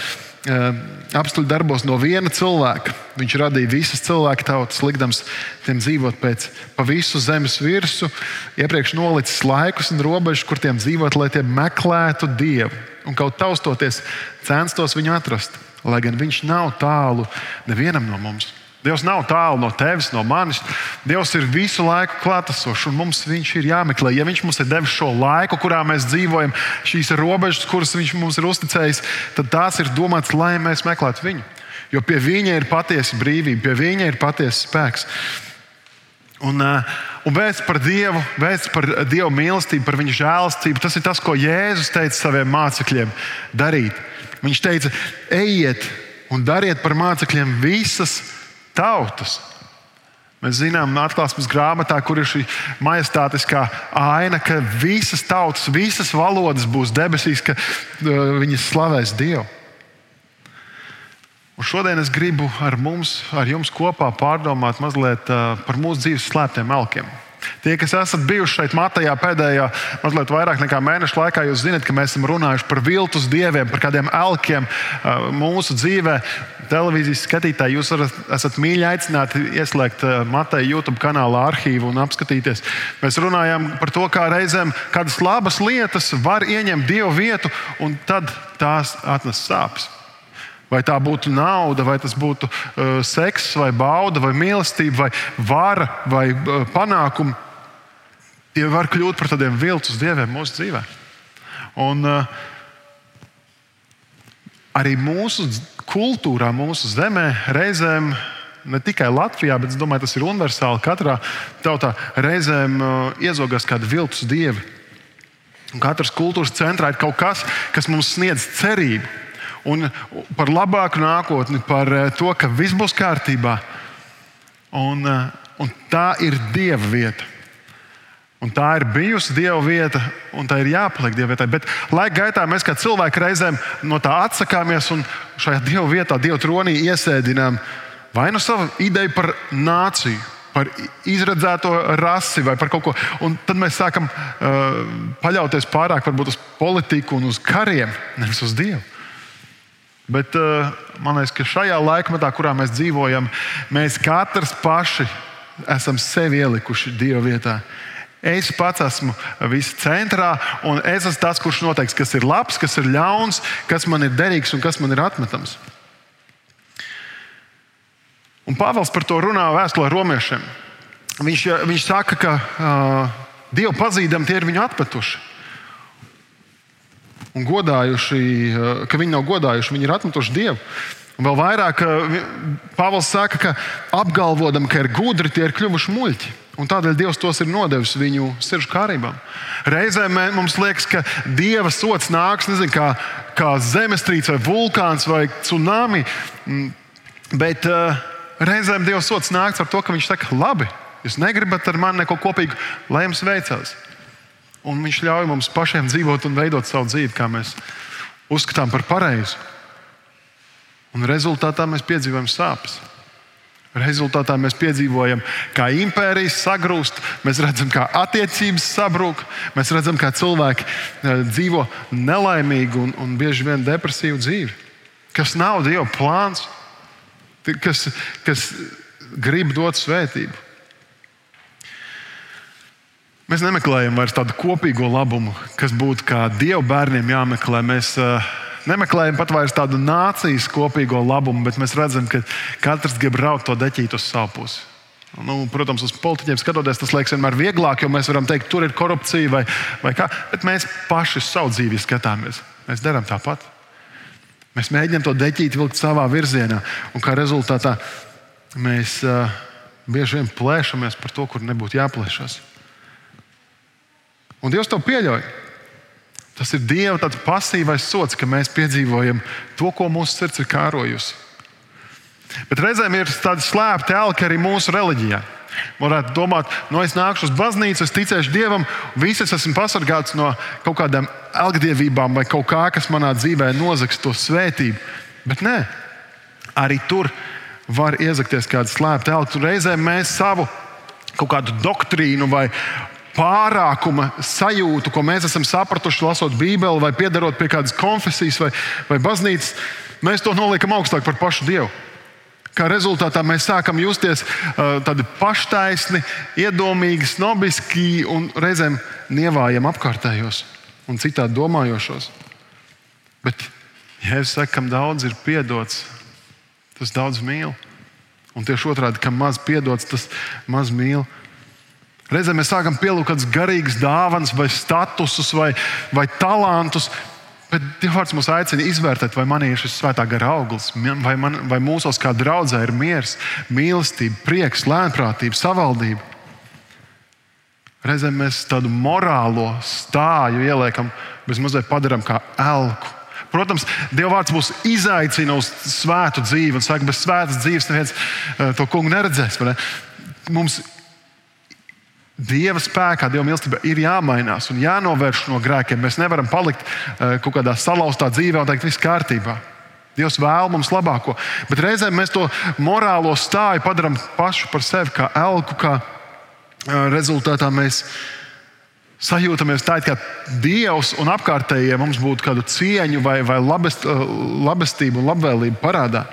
Uh, 0.42 0.74
apstuļu 1.14 1.46
darbos 1.46 1.84
no 1.86 2.00
viena 2.02 2.32
cilvēka. 2.34 2.96
Viņš 3.20 3.36
radīja 3.38 3.70
visas 3.70 4.02
cilvēku 4.02 4.46
tautas, 4.48 4.80
likdams 4.82 5.20
tiem 5.68 5.78
dzīvot 5.78 6.18
pēc 6.22 6.48
pa 6.74 6.86
visu 6.88 7.22
zemes 7.22 7.60
virsmu, 7.62 8.10
iepriekš 8.58 8.96
nolicis 8.98 9.44
laikus 9.46 9.92
un 9.94 10.02
robežas, 10.02 10.48
kur 10.48 10.62
tiem 10.62 10.80
dzīvot, 10.82 11.18
lai 11.20 11.30
tie 11.30 11.44
meklētu 11.46 12.32
Dievu 12.40 12.74
un 13.06 13.18
kaut 13.18 13.38
taustoties 13.38 14.02
censtos 14.46 14.98
viņu 14.98 15.14
atrast, 15.14 15.54
lai 15.86 16.02
gan 16.02 16.18
viņš 16.18 16.44
nav 16.50 16.74
tālu 16.82 17.28
nevienam 17.70 18.10
no 18.10 18.18
mums. 18.22 18.50
Dievs 18.82 19.04
nav 19.06 19.28
tālu 19.30 19.60
no 19.62 19.70
tevis, 19.78 20.10
no 20.10 20.24
manis. 20.26 20.58
Dievs 21.06 21.36
ir 21.38 21.46
visu 21.54 21.84
laiku 21.86 22.18
klātesošs, 22.24 22.88
un 22.90 22.96
mums 22.98 23.20
viņš 23.30 23.52
ir 23.60 23.68
jāmeklē. 23.70 24.16
Ja 24.16 24.26
Viņš 24.26 24.42
mums 24.42 24.58
ir 24.64 24.70
devis 24.72 24.96
šo 24.96 25.12
laiku, 25.14 25.60
kurā 25.62 25.84
mēs 25.86 26.08
dzīvojam, 26.10 26.54
šīs 26.90 27.14
robežas, 27.20 27.68
kuras 27.70 27.94
Viņš 27.94 28.16
mums 28.18 28.42
ir 28.42 28.50
uzticējis, 28.50 29.04
tad 29.38 29.52
tās 29.54 29.78
ir 29.84 29.94
domāts, 29.94 30.34
lai 30.34 30.56
mēs 30.58 30.82
meklētu 30.88 31.28
Viņu. 31.28 31.46
Jo 31.94 32.02
pie 32.02 32.18
Viņa 32.24 32.58
ir 32.58 32.68
patiesa 32.72 33.22
brīvība, 33.22 33.68
pie 33.68 33.78
Viņa 33.84 34.10
ir 34.10 34.20
patiesa 34.22 34.66
spēks. 34.66 35.06
Un, 36.42 36.58
uh, 36.58 36.82
un 37.30 37.38
vēsts 37.38 37.68
par 37.68 37.78
Dievu, 37.84 38.18
vēsts 38.42 38.74
par 38.74 38.88
Dieva 39.06 39.30
mīlestību, 39.30 39.86
par 39.86 40.00
Viņa 40.02 40.18
žēlastību, 40.24 40.82
tas 40.82 40.98
ir 40.98 41.06
tas, 41.06 41.22
ko 41.22 41.38
Jēzus 41.38 41.94
teica 41.94 42.18
saviem 42.18 42.50
mācekļiem 42.50 43.14
darīt. 43.54 43.94
Viņš 44.42 44.66
teica, 44.66 44.90
ejiet 45.38 45.86
un 46.34 46.42
dariet 46.42 46.82
par 46.82 46.98
mācekļiem 46.98 47.60
visas 47.62 48.41
tautas. 48.78 49.40
Mēs 50.42 50.58
zinām, 50.58 50.96
atklāsmes 50.98 51.46
grāmatā, 51.46 52.00
kur 52.02 52.18
ir 52.18 52.26
šī 52.26 52.42
majestātiskā 52.82 53.68
aina, 53.94 54.40
ka 54.42 54.58
visas 54.82 55.22
tautas, 55.22 55.68
visas 55.70 56.10
valodas 56.18 56.66
būs 56.66 56.94
debesīs, 56.98 57.44
ka 57.46 57.54
uh, 57.54 58.40
viņas 58.42 58.70
slavēs 58.72 59.14
Dievu. 59.20 59.46
Un 61.62 61.68
šodien 61.68 62.00
es 62.02 62.10
gribu 62.10 62.48
ar 62.58 62.74
mums, 62.74 63.20
ar 63.38 63.46
jums 63.46 63.70
kopā 63.70 64.08
pārdomāt 64.18 64.82
mazliet 64.82 65.30
uh, 65.30 65.60
par 65.68 65.78
mūsu 65.78 66.08
dzīves 66.08 66.26
slēptiem 66.32 66.74
elkiem. 66.74 67.12
Tie, 67.62 67.76
kas 67.78 67.94
esat 67.98 68.24
bijuši 68.26 68.56
šeit 68.58 68.74
matējā 68.78 69.14
pēdējā, 69.22 69.68
mazliet 70.02 70.34
vairāk 70.34 70.62
nekā 70.62 70.80
mēneša 70.82 71.20
laikā, 71.20 71.46
jūs 71.50 71.62
zinat, 71.68 71.86
ka 71.86 71.94
mēs 71.94 72.16
esam 72.16 72.26
runājuši 72.30 72.66
par 72.70 72.82
viltus 72.86 73.30
dieviem, 73.30 73.70
par 73.70 73.84
kādiem 73.86 74.10
elkiem 74.10 74.66
uh, 74.66 75.30
mūsu 75.38 75.78
dzīvē. 75.78 76.18
Televīzijas 76.72 77.26
skatītāji, 77.26 77.76
jūs 77.76 77.92
varat, 77.92 78.18
esat 78.38 78.58
mīļi 78.62 78.86
aicināti 78.88 79.42
ieslēgt 79.60 80.06
uh, 80.08 80.22
Mateja 80.28 80.64
YouTube 80.64 81.02
kanāla 81.02 81.46
arhīvu 81.50 81.90
un 81.92 82.00
apskatīties. 82.04 82.64
Mēs 83.02 83.20
runājām 83.20 83.74
par 83.82 83.92
to, 83.92 84.06
kā 84.14 84.30
reizēm 84.32 84.72
kādas 84.94 85.20
labas 85.24 85.60
lietas 85.64 86.14
var 86.24 86.46
ieņemt 86.48 86.88
dievu 86.88 87.12
vietu, 87.18 87.52
un 87.84 87.98
tad 88.08 88.32
tās 88.62 88.96
atnes 89.04 89.42
sāpes. 89.50 89.90
Vai 90.72 90.80
tā 90.88 90.96
būtu 91.04 91.34
nauda, 91.36 91.84
vai 91.84 91.98
tas 92.00 92.16
būtu 92.16 92.48
uh, 92.48 93.02
seks, 93.04 93.50
vai 93.60 93.74
bauda, 93.76 94.24
vai 94.24 94.32
mīlestība, 94.32 95.10
vai 95.10 95.10
vara, 95.52 95.90
vai 96.08 96.30
uh, 96.32 96.64
panākumi. 96.72 97.36
Tie 98.56 98.64
var 98.72 98.88
kļūt 98.92 99.20
par 99.20 99.34
tādiem 99.34 99.60
viltus 99.60 100.00
dieviem 100.00 100.32
mūsu 100.32 100.62
dzīvē. 100.62 100.86
Un, 101.84 102.08
uh, 102.08 102.40
arī 104.78 104.96
mūsu 105.00 105.48
kultūrā, 105.92 106.52
mūsu 106.56 106.90
zemē 106.92 107.28
reizēm 107.56 108.14
ne 108.66 108.80
tikai 108.84 109.10
Latvijā, 109.12 109.58
bet 109.62 109.74
es 109.74 109.80
domāju, 109.80 110.06
tas 110.06 110.16
ir 110.16 110.26
universāli. 110.28 110.84
Katrā 110.86 111.18
tautā 111.66 111.96
reizēm 112.16 112.78
uh, 112.78 113.24
iezogās 113.24 113.66
kādi 113.68 113.90
viltus 113.90 114.24
dievi. 114.30 114.62
Un 115.72 115.82
katras 115.84 116.12
kultūras 116.12 116.54
centrā 116.56 116.92
ir 116.92 117.00
kaut 117.00 117.16
kas, 117.20 117.46
kas 117.76 117.88
mums 117.92 118.12
sniedz 118.16 118.44
cerību 118.60 119.08
un 119.68 119.88
par 120.38 120.50
labāku 120.52 121.02
nākotni, 121.02 121.62
par 121.68 121.92
eh, 121.94 122.10
to, 122.18 122.32
ka 122.34 122.50
viss 122.50 122.76
būs 122.78 122.96
kārtībā. 122.98 123.58
Un, 124.78 125.06
eh, 125.06 125.30
un 125.62 125.72
tā 125.92 126.16
ir 126.26 126.38
Dieva 126.56 126.88
vieta. 126.92 127.28
Un 128.42 128.50
tā 128.50 128.72
ir 128.80 128.88
bijusi 128.90 129.36
Dieva 129.38 129.60
vieta, 129.62 130.00
un 130.34 130.48
tā 130.50 130.58
ir 130.64 130.72
jāpaliek 130.72 131.14
Dieva 131.14 131.36
vietai. 131.36 131.46
Bet 131.52 131.68
laika 131.94 132.24
gaitā 132.24 132.48
mēs 132.50 132.66
kā 132.66 132.74
cilvēki 132.74 133.22
reizēm 133.22 133.58
no 133.86 134.00
tā 134.02 134.16
atsakāmies 134.26 134.88
un 134.96 135.04
šajā 135.38 135.60
Dieva 135.68 135.86
vietā, 135.86 136.18
Dieva 136.18 136.40
tronī 136.42 136.74
iesēdinām 136.88 137.60
vai 138.14 138.32
nu 138.34 138.42
savu 138.42 138.66
ideju 138.82 139.12
par 139.14 139.30
nāciju, 139.54 140.18
par 140.56 140.72
izredzēto 141.08 141.70
rasi 142.02 142.42
vai 142.42 142.56
par 142.58 142.72
kaut 142.74 142.84
ko. 142.88 142.96
Un 143.22 143.38
tad 143.46 143.62
mēs 143.62 143.78
sākam 143.78 144.10
uh, 144.10 144.82
paļauties 145.22 145.70
pārāk 145.70 146.10
uz 146.26 146.40
politiku 146.58 147.20
un 147.22 147.30
uz 147.30 147.38
kariem, 147.38 147.94
nevis 148.18 148.42
uz 148.42 148.58
Dievu. 148.58 148.82
Bet 150.12 150.34
uh, 150.36 150.74
man 151.00 151.22
liekas, 151.22 151.36
ka 151.38 151.46
šajā 151.46 151.78
laikmetā, 151.78 152.34
kurā 152.36 152.56
mēs 152.58 152.74
dzīvojam, 152.74 153.30
mēs 153.70 154.02
katrs 154.02 154.58
paši 154.66 155.06
esam 155.70 156.02
sevi 156.02 156.42
ielikuši 156.42 156.98
Dieva 156.98 157.22
vietā. 157.22 157.60
Es 158.22 158.52
pats 158.54 158.84
esmu 158.86 159.16
viss 159.50 159.74
centrā, 159.82 160.36
un 160.70 160.78
es 160.86 161.08
esmu 161.10 161.22
tas, 161.22 161.42
kurš 161.42 161.64
noteiks, 161.66 161.96
kas 161.98 162.14
ir 162.14 162.26
labs, 162.28 162.60
kas 162.62 162.78
ir 162.78 162.90
ļauns, 162.94 163.42
kas 163.70 163.88
man 163.90 164.06
ir 164.06 164.14
derīgs 164.14 164.54
un 164.54 164.62
kas 164.62 164.78
man 164.82 164.94
ir 164.94 165.02
atmetams. 165.02 165.56
Un 168.46 168.58
Pāvils 168.58 168.94
par 168.94 169.06
to 169.10 169.18
runā 169.22 169.48
vēstulē 169.56 169.90
romiešiem. 169.90 170.46
Viņš, 171.22 171.48
viņš 171.70 171.84
saka, 171.86 172.18
ka 172.18 172.38
uh, 172.38 173.20
Dievu 173.52 173.74
pazīdami 173.78 174.26
tie 174.30 174.38
ir 174.40 174.48
viņu 174.48 174.64
atmetuši 174.64 175.28
un 177.38 177.46
godājuši, 177.48 178.22
eh, 178.52 178.86
ka 178.88 179.00
viņi 179.00 179.16
nav 179.16 179.24
godājuši, 179.28 179.76
viņi 179.76 179.88
ir 179.88 179.96
atmetuši 179.96 180.36
Dievu. 180.36 180.58
Un 181.20 181.28
vēl 181.28 181.38
vairāk 181.38 181.82
Pāvils 182.78 183.10
saka, 183.12 183.38
ka 183.38 183.56
apgalvodam, 183.94 184.68
ka 184.70 184.82
ir 184.82 184.92
gudri, 184.96 185.30
tie 185.34 185.48
ir 185.48 185.56
kļuvuši 185.58 185.96
muļķi. 185.96 186.32
Un 186.60 186.68
tādēļ 186.68 186.98
Dievs 187.00 187.20
tos 187.22 187.40
ir 187.42 187.50
nodevis 187.50 187.94
viņu 187.96 188.34
sirdžu 188.44 188.70
kārībām. 188.72 189.16
Reizēm 189.72 190.18
mums 190.36 190.58
liekas, 190.60 190.88
ka 190.90 191.04
Dieva 191.38 191.72
sots 191.72 192.12
nāks 192.12 192.50
nezinu, 192.52 192.74
kā, 192.74 192.90
kā 193.38 193.54
zemestrīce, 193.64 194.36
vai 194.36 194.44
vulkāns 194.46 195.08
vai 195.08 195.24
tsunami. 195.42 196.04
Mm, 196.46 196.74
bet 197.40 197.66
uh, 197.70 197.96
reizēm 198.44 198.86
Dieva 198.88 199.02
sots 199.06 199.32
nāks 199.32 199.64
ar 199.64 199.70
to, 199.72 199.80
ka 199.82 199.96
Viņš 199.96 200.10
saka, 200.12 200.34
labi, 200.36 200.68
jūs 201.06 201.18
negribat 201.22 201.70
ar 201.72 201.80
mani 201.80 202.04
neko 202.04 202.20
kopīgu, 202.22 202.58
lai 202.92 203.06
jums 203.08 203.24
veicas. 203.26 203.74
Un 204.68 204.84
viņš 204.86 205.02
ļauj 205.08 205.30
mums 205.32 205.50
pašiem 205.50 205.88
dzīvot 205.90 206.28
un 206.30 206.38
veidot 206.38 206.68
savu 206.68 206.92
dzīvi, 206.92 207.14
kā 207.16 207.32
mēs 207.32 207.56
uzskatām 208.30 208.70
par 208.74 208.84
pareizu. 208.90 209.40
Un 210.96 211.08
rezultātā 211.08 211.68
mēs 211.70 211.86
piedzīvojam 211.88 212.28
sāpes. 212.28 212.80
Rezultātā 213.72 214.36
mēs 214.36 214.56
piedzīvojam, 214.60 215.22
kā 215.56 215.70
impērijas 215.80 216.42
sagrūst, 216.44 216.98
mēs 217.24 217.40
redzam, 217.40 217.70
kā 217.72 217.86
attiecības 218.02 218.66
sabrūk, 218.76 219.22
mēs 219.56 219.72
redzam, 219.72 219.96
kā 220.00 220.10
cilvēki 220.12 220.66
eh, 220.68 221.22
dzīvo 221.30 221.64
nelaimīgu 221.96 222.82
un, 222.84 222.92
un 223.00 223.16
bieži 223.20 223.48
vien 223.48 223.64
depresīvu 223.64 224.20
dzīvi. 224.20 224.52
Kas 225.16 225.38
nav 225.40 225.64
Dieva 225.64 225.86
plāns, 225.88 226.44
kas, 227.64 227.88
kas 228.28 228.50
grib 229.16 229.56
dot 229.56 229.80
svētību. 229.80 230.36
Mēs 233.32 233.44
nemeklējam 233.46 233.96
vairs 233.96 234.12
tādu 234.12 234.36
kopīgo 234.36 234.90
labumu, 234.92 235.32
kas 235.56 235.72
būtu 235.72 236.04
kā 236.08 236.26
Dieva 236.36 236.60
bērniem 236.68 237.14
jāmeklē. 237.14 237.62
Mēs 237.64 237.94
uh, 238.04 238.20
nemeklējam 238.70 239.18
pat 239.20 239.32
vairs 239.34 239.56
tādu 239.56 239.80
nācijas 239.82 240.50
kopīgo 240.52 241.02
labumu, 241.06 241.46
bet 241.48 241.58
mēs 241.62 241.76
redzam, 241.78 242.10
ka 242.12 242.22
katrs 242.64 243.00
grib 243.02 243.18
raut 243.22 243.46
to 243.48 243.56
deķītu 243.58 243.98
uz 243.98 244.06
savu 244.06 244.32
pusi. 244.42 244.62
Nu, 245.20 245.44
protams, 245.52 245.84
uz 245.84 245.92
politiķiem 246.00 246.38
skatoties, 246.40 246.80
tas 246.80 246.94
liekas 246.96 247.12
vienmēr 247.18 247.36
vieglāk, 247.36 247.84
jo 247.84 247.90
mēs 247.92 248.08
varam 248.08 248.28
teikt, 248.28 248.48
tur 248.52 248.64
ir 248.64 248.72
korupcija 248.78 249.32
vai, 249.34 249.42
vai 249.82 249.92
kā. 249.98 250.08
Bet 250.32 250.46
mēs 250.48 250.68
paši 250.88 251.20
savu 251.26 251.52
dzīvi 251.52 251.82
skatāmies. 251.84 252.40
Mēs 252.70 252.84
darām 252.84 253.04
tāpat. 253.08 253.44
Mēs 254.56 254.72
mēģinām 254.72 255.04
to 255.04 255.14
deķīt 255.16 255.58
vilkt 255.60 255.80
savā 255.80 256.06
virzienā, 256.12 256.62
un 256.96 257.04
kā 257.04 257.16
rezultātā 257.16 257.76
mēs 258.60 259.02
uh, 259.08 259.28
bieži 259.88 260.20
vien 260.20 260.32
plēšamies 260.32 260.98
par 261.00 261.12
to, 261.16 261.28
kur 261.28 261.44
nebūtu 261.44 261.80
jāplēšas. 261.80 262.40
Un 264.42 264.54
Dievs 264.54 264.72
to 264.72 264.80
pieļauj. 264.82 265.22
Tas 266.38 266.54
ir 266.56 266.64
Dieva 266.64 267.12
pasīvais 267.26 267.84
sots, 267.86 268.16
ka 268.18 268.30
mēs 268.30 268.50
piedzīvojam 268.56 269.20
to, 269.60 269.72
ko 269.76 269.90
mūsu 269.92 270.16
sirds 270.16 270.42
ir 270.42 270.50
kārojusi. 270.50 271.14
Bet 272.50 272.62
reizēm 272.64 272.96
ir 272.96 273.12
tādi 273.22 273.44
slēpti 273.44 273.96
elki 273.98 274.26
arī 274.26 274.40
mūsu 274.42 274.74
reliģijā. 274.74 275.20
Varētu 275.82 276.14
domāt, 276.16 276.48
no 276.72 276.80
nu, 276.80 276.86
es 276.86 276.96
nākšu 276.96 277.28
uz 277.28 277.34
baznīcu, 277.36 277.84
es 277.84 277.92
ticēšu 277.92 278.32
Dievam, 278.32 278.64
visi 278.96 279.26
es 279.26 279.34
esmu 279.36 279.52
pasargāts 279.58 280.16
no 280.16 280.30
kaut 280.64 280.78
kādām 280.80 281.10
elgdievībām 281.36 282.16
vai 282.16 282.24
kaut 282.30 282.48
kā, 282.48 282.70
kas 282.72 282.88
manā 282.94 283.12
dzīvē 283.18 283.52
nozags 283.58 284.00
to 284.00 284.14
svētību. 284.16 284.80
Bet 285.28 285.44
nē, 285.44 285.58
arī 286.56 286.80
tur 286.88 287.12
var 287.68 288.00
iezakties 288.02 288.48
kāda 288.52 288.72
slēpta 288.72 289.18
elka. 289.18 289.44
Reizēm 289.44 289.84
mēs 289.84 290.16
savu 290.22 290.48
kaut 291.20 291.34
kādu 291.36 291.58
doktrīnu 291.64 292.30
vai 292.32 292.48
pārākuma 293.16 294.12
sajūtu, 294.24 294.92
ko 294.94 295.04
mēs 295.06 295.28
esam 295.28 295.46
sapratuši, 295.48 296.06
lasot 296.06 296.36
Bībeli, 296.40 296.82
vai 296.82 296.92
piedarot 296.96 297.38
pie 297.40 297.50
kādas 297.52 297.76
konfesijas 297.76 298.40
vai, 298.42 298.52
vai 298.90 299.00
baznīcas, 299.04 299.54
mēs 300.06 300.24
to 300.24 300.36
noliekam 300.38 300.76
augstāk 300.78 301.06
par 301.08 301.20
pašu 301.20 301.48
Dievu. 301.50 301.70
Kā 302.52 302.68
rezultātā 302.68 303.22
mēs 303.24 303.46
sākam 303.48 303.80
justies 303.80 304.26
uh, 304.26 304.82
tādi 304.84 305.06
paštaisni, 305.22 306.02
iedomīgi, 306.44 307.08
snobiski 307.14 308.04
un 308.04 308.28
reizēm 308.36 308.76
nievājam 309.12 309.70
apkārtējos 309.72 310.44
un 310.92 311.00
citādi 311.00 311.38
domājošos. 311.38 312.10
Bet, 313.24 313.48
ja 314.04 314.20
es 314.20 314.36
saku, 314.36 314.52
kam 314.58 314.68
daudz 314.72 315.06
ir 315.08 315.16
piedots, 315.24 315.86
tas 316.80 316.92
daudz 316.96 317.22
mīl. 317.24 317.54
Un 318.36 318.48
tieši 318.48 318.72
otrādi, 318.72 319.00
kam 319.04 319.18
maz 319.20 319.40
piedots, 319.40 319.88
tas 319.88 320.08
maz 320.52 320.72
mīl. 320.76 321.06
Reizēm 322.12 322.42
mēs 322.42 322.52
sākam 322.52 322.76
pielūgt 322.76 323.08
kādas 323.08 323.28
garīgas 323.32 323.80
dāvanas, 323.80 324.34
vai 324.36 324.50
statusus, 324.52 325.32
vai, 325.36 325.54
vai 325.96 326.08
talantus. 326.20 326.90
Bet 327.52 327.64
Dievs 327.82 328.14
mums 328.16 328.30
aicina 328.32 328.64
izvērtēt, 328.64 329.16
vai 329.16 329.26
manī 329.28 329.52
ir 329.52 329.60
šis 329.60 329.78
svētā 329.82 330.06
gara 330.08 330.30
auglis, 330.38 330.70
vai, 330.76 331.18
man, 331.20 331.42
vai 331.52 331.60
mūsos 331.64 332.00
kā 332.00 332.14
draudzē 332.16 332.62
ir 332.64 332.72
miers, 332.76 333.18
mīlestība, 333.52 334.22
prieks, 334.24 334.64
lēnprātība, 334.68 335.36
savaldība. 335.36 336.00
Reizēm 337.88 338.20
mēs 338.22 338.44
tādu 338.48 338.70
morālo 338.72 339.50
stāju 339.66 340.44
ieliekam, 340.46 340.92
bez 341.28 341.40
mazliet 341.44 341.68
padarām 341.68 342.04
kā 342.06 342.20
elku. 342.40 342.98
Protams, 343.32 343.64
Dieva 343.96 344.18
vārds 344.18 344.34
mūs 344.36 344.52
izaicina 344.68 345.38
uz 345.40 345.48
svētu 345.48 346.24
dzīvi, 346.28 346.60
un 346.60 346.66
saka, 346.66 346.88
bez 346.88 347.00
svētas 347.00 347.40
dzīves 347.42 347.70
neviens 347.72 347.96
uh, 347.96 348.52
to 348.56 348.68
kungu 348.68 348.92
neredzēs. 348.92 349.40
Ne? 349.48 349.56
Mums 350.36 350.60
Dieva 352.22 352.62
spēkā, 352.62 353.10
Dieva 353.10 353.26
mīlestībā 353.26 353.62
ir 353.66 353.82
jāmainās 353.82 354.52
un 354.54 354.60
jānovērš 354.62 355.26
no 355.32 355.40
grēkiem. 355.42 355.80
Mēs 355.82 355.98
nevaram 356.02 356.30
palikt 356.30 356.62
uh, 356.62 357.18
kaut 357.24 357.40
kādā 357.40 357.56
salauztā 357.58 358.12
dzīvē 358.14 358.44
un 358.44 358.50
teikt, 358.50 358.68
viss 358.68 358.82
kārtībā. 358.82 359.40
Dievs 359.98 360.20
vēl 360.22 360.52
mums 360.54 360.70
labāko. 360.72 361.18
Bet 361.50 361.60
reizēm 361.66 361.98
mēs 361.98 362.14
to 362.14 362.28
morālo 362.62 363.12
stāju 363.20 363.64
padarām 363.66 363.98
pašu 364.16 364.52
par 364.54 364.64
sevi, 364.64 364.94
kā 364.96 365.10
elku, 365.18 365.58
kā 365.60 365.76
uh, 365.82 366.88
rezultātā 366.94 367.50
mēs 367.52 367.84
sajūtamies 369.02 369.66
tā, 369.66 369.80
ka 369.82 369.98
Dievs 370.44 370.94
un 371.02 371.10
apkārtējie 371.12 371.78
mums 371.82 372.00
būtu 372.02 372.28
kādu 372.28 372.46
cieņu 372.46 373.02
vai, 373.02 373.20
vai 373.26 373.42
labest, 373.42 373.88
labestību 374.46 375.02
un 375.02 375.10
labvēlību 375.10 375.62
parādā. 375.64 376.06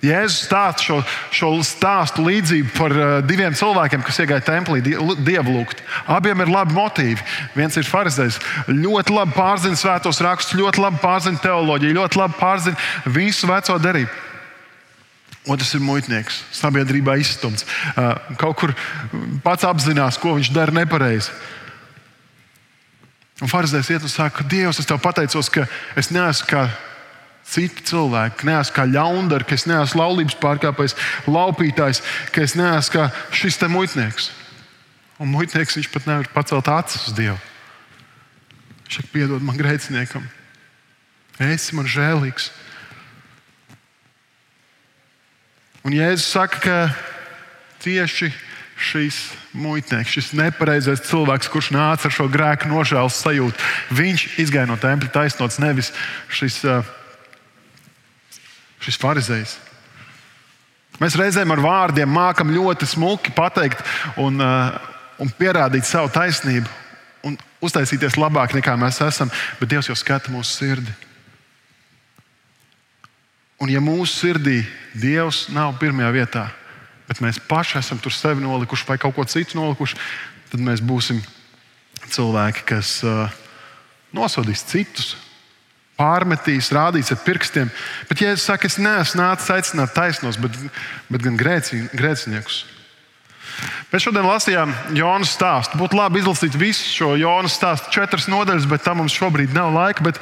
Jēzus 0.00 0.46
stāsta 0.46 0.84
šo, 0.86 0.96
šo 1.34 1.50
stāstu 1.66 2.24
līdzību 2.24 2.70
par 2.72 2.94
uh, 2.94 3.10
diviem 3.26 3.52
cilvēkiem, 3.56 4.00
kas 4.06 4.22
iegāja 4.22 4.46
templī 4.46 4.80
dievu 4.80 5.52
lūgt. 5.52 5.82
Abiem 6.08 6.40
ir 6.40 6.52
labi 6.52 6.72
motīvi. 6.76 7.20
Viens 7.52 7.76
ir 7.76 7.88
farizējs, 7.88 8.40
ļoti 8.72 9.12
labi 9.12 9.36
pārzina 9.36 9.76
svētos 9.76 10.22
rakstus, 10.24 10.56
ļoti 10.56 10.80
labi 10.80 11.02
pārzina 11.04 11.42
teoloģiju, 11.44 11.98
ļoti 12.00 12.20
labi 12.22 12.40
pārzina 12.40 13.12
visu 13.12 13.50
veco 13.50 13.76
derību. 13.76 14.26
Otrs 15.52 15.76
ir 15.76 15.84
muitnieks, 15.84 16.42
sabiedrībā 16.56 17.20
izstumts. 17.20 17.68
Uh, 17.92 18.14
kaut 18.40 18.56
kur 18.60 18.76
pats 19.44 19.68
apzinās, 19.68 20.20
ko 20.20 20.36
viņš 20.36 20.52
dara 20.56 20.80
nepareizi. 20.80 21.32
Un 23.40 23.48
Pharizējs 23.48 23.88
iet 23.92 24.04
un 24.04 24.12
saka, 24.12 24.44
Dievs, 24.48 24.80
es 24.80 24.88
tev 24.88 25.00
pateicos, 25.00 25.48
ka 25.52 25.64
es 25.96 26.08
neesmu 26.12 26.48
kā 26.48 26.68
citi 27.50 27.84
cilvēki, 27.90 28.46
neesmu 28.48 28.76
kā 28.76 28.86
ļaundari, 28.86 29.46
ka 29.46 29.56
es 29.58 29.66
neesmu 29.68 30.00
laulības 30.00 30.38
pārkāpējs, 30.42 30.96
laupītājs, 31.26 32.02
ka 32.34 32.44
es 32.46 32.56
neesmu 32.58 32.94
kā 32.94 33.08
šis 33.34 33.58
te 33.60 33.68
muitnieks. 33.70 34.30
Un 35.20 35.32
muitnieks 35.34 35.76
viņš 35.76 35.90
pat 35.92 36.06
nevar 36.08 36.30
pacelt 36.32 36.70
acis 36.72 37.10
uz 37.10 37.16
Dievu. 37.16 37.36
Viņš 38.86 39.00
saka, 39.00 39.12
piedod 39.12 39.42
man 39.44 39.58
grēciniekam, 39.58 40.24
esi 41.50 41.76
man 41.78 41.90
žēlīgs. 41.90 42.50
Un 45.86 45.96
Jēzus 45.96 46.28
saka, 46.28 46.60
ka 46.60 46.78
tieši 47.84 48.30
šīs 48.80 49.18
muitnieks, 49.56 50.12
šis 50.12 50.32
nepareizais 50.36 51.02
cilvēks, 51.08 51.50
kurš 51.52 51.70
nāca 51.74 52.08
ar 52.08 52.14
šo 52.14 52.26
grēku 52.32 52.70
nožēlas 52.70 53.18
sajūtu. 53.20 53.68
Viņš 53.96 54.26
izgāja 54.40 54.68
no 54.70 54.76
tempļa 54.80 55.12
taisnots, 55.14 55.60
nevis 55.60 55.92
šis, 56.32 56.62
šis 58.80 58.98
farizējs. 59.00 59.56
Mēs 61.00 61.16
reizēm 61.16 61.52
ar 61.54 61.62
vārdiem 61.64 62.10
mākam 62.12 62.52
ļoti 62.52 62.88
smuki 62.88 63.32
pateikt 63.32 63.80
un, 64.20 64.40
un 64.40 65.32
pierādīt 65.38 65.88
savu 65.88 66.10
taisnību 66.12 66.68
un 67.24 67.36
uztaisīties 67.64 68.18
labāk 68.20 68.54
nekā 68.56 68.74
mēs 68.80 69.00
esam, 69.04 69.30
bet 69.60 69.70
Dievs 69.70 69.88
jau 69.90 69.96
skata 69.96 70.32
mūsu 70.32 70.60
sirdi. 70.60 70.92
Un 73.60 73.68
ja 73.72 73.80
mūsu 73.84 74.14
sirdī 74.14 74.62
Dievs 74.96 75.46
nav 75.52 75.76
pirmajā 75.80 76.12
vietā, 76.16 76.46
bet 77.08 77.20
mēs 77.20 77.40
paši 77.48 77.78
esam 77.80 78.00
tur 78.00 78.14
sevi 78.16 78.44
nolikuši 78.44 78.88
vai 78.88 78.96
kaut 79.00 79.16
ko 79.16 79.26
citu 79.28 79.58
nolikuši, 79.58 79.98
tad 80.52 80.64
mēs 80.64 80.80
būsim 80.84 81.20
cilvēki, 82.10 82.64
kas 82.72 82.94
uh, 83.04 83.28
nosodīs 84.16 84.64
citus, 84.66 85.12
pārmetīs, 86.00 86.72
rādīs 86.72 87.12
ar 87.12 87.20
pirkstiem. 87.22 87.70
Bet, 88.08 88.24
ja 88.24 88.32
es 88.32 88.48
saku, 88.48 88.70
es 88.70 88.80
neesmu 88.80 89.20
nācis 89.20 89.52
aicināt 89.52 89.94
taisnos, 89.94 90.40
bet, 90.40 90.56
bet 91.12 91.24
gan 91.26 91.38
grēci, 91.40 91.84
grēciniekus. 91.92 92.64
Mēs 93.92 94.06
šodien 94.06 94.24
lasījām 94.24 94.72
Jonas 94.96 95.34
stāstu. 95.36 95.76
Būtu 95.76 95.98
labi 95.98 96.22
izlasīt 96.22 96.56
visu 96.56 96.86
šo 96.88 97.14
Jonas 97.20 97.58
stāstu, 97.60 97.92
četras 97.92 98.30
nodaļas, 98.32 98.68
bet 98.70 98.86
tam 98.86 99.02
mums 99.02 99.14
šobrīd 99.14 99.52
nav 99.52 99.74
laika. 99.76 100.06
Bet, 100.06 100.20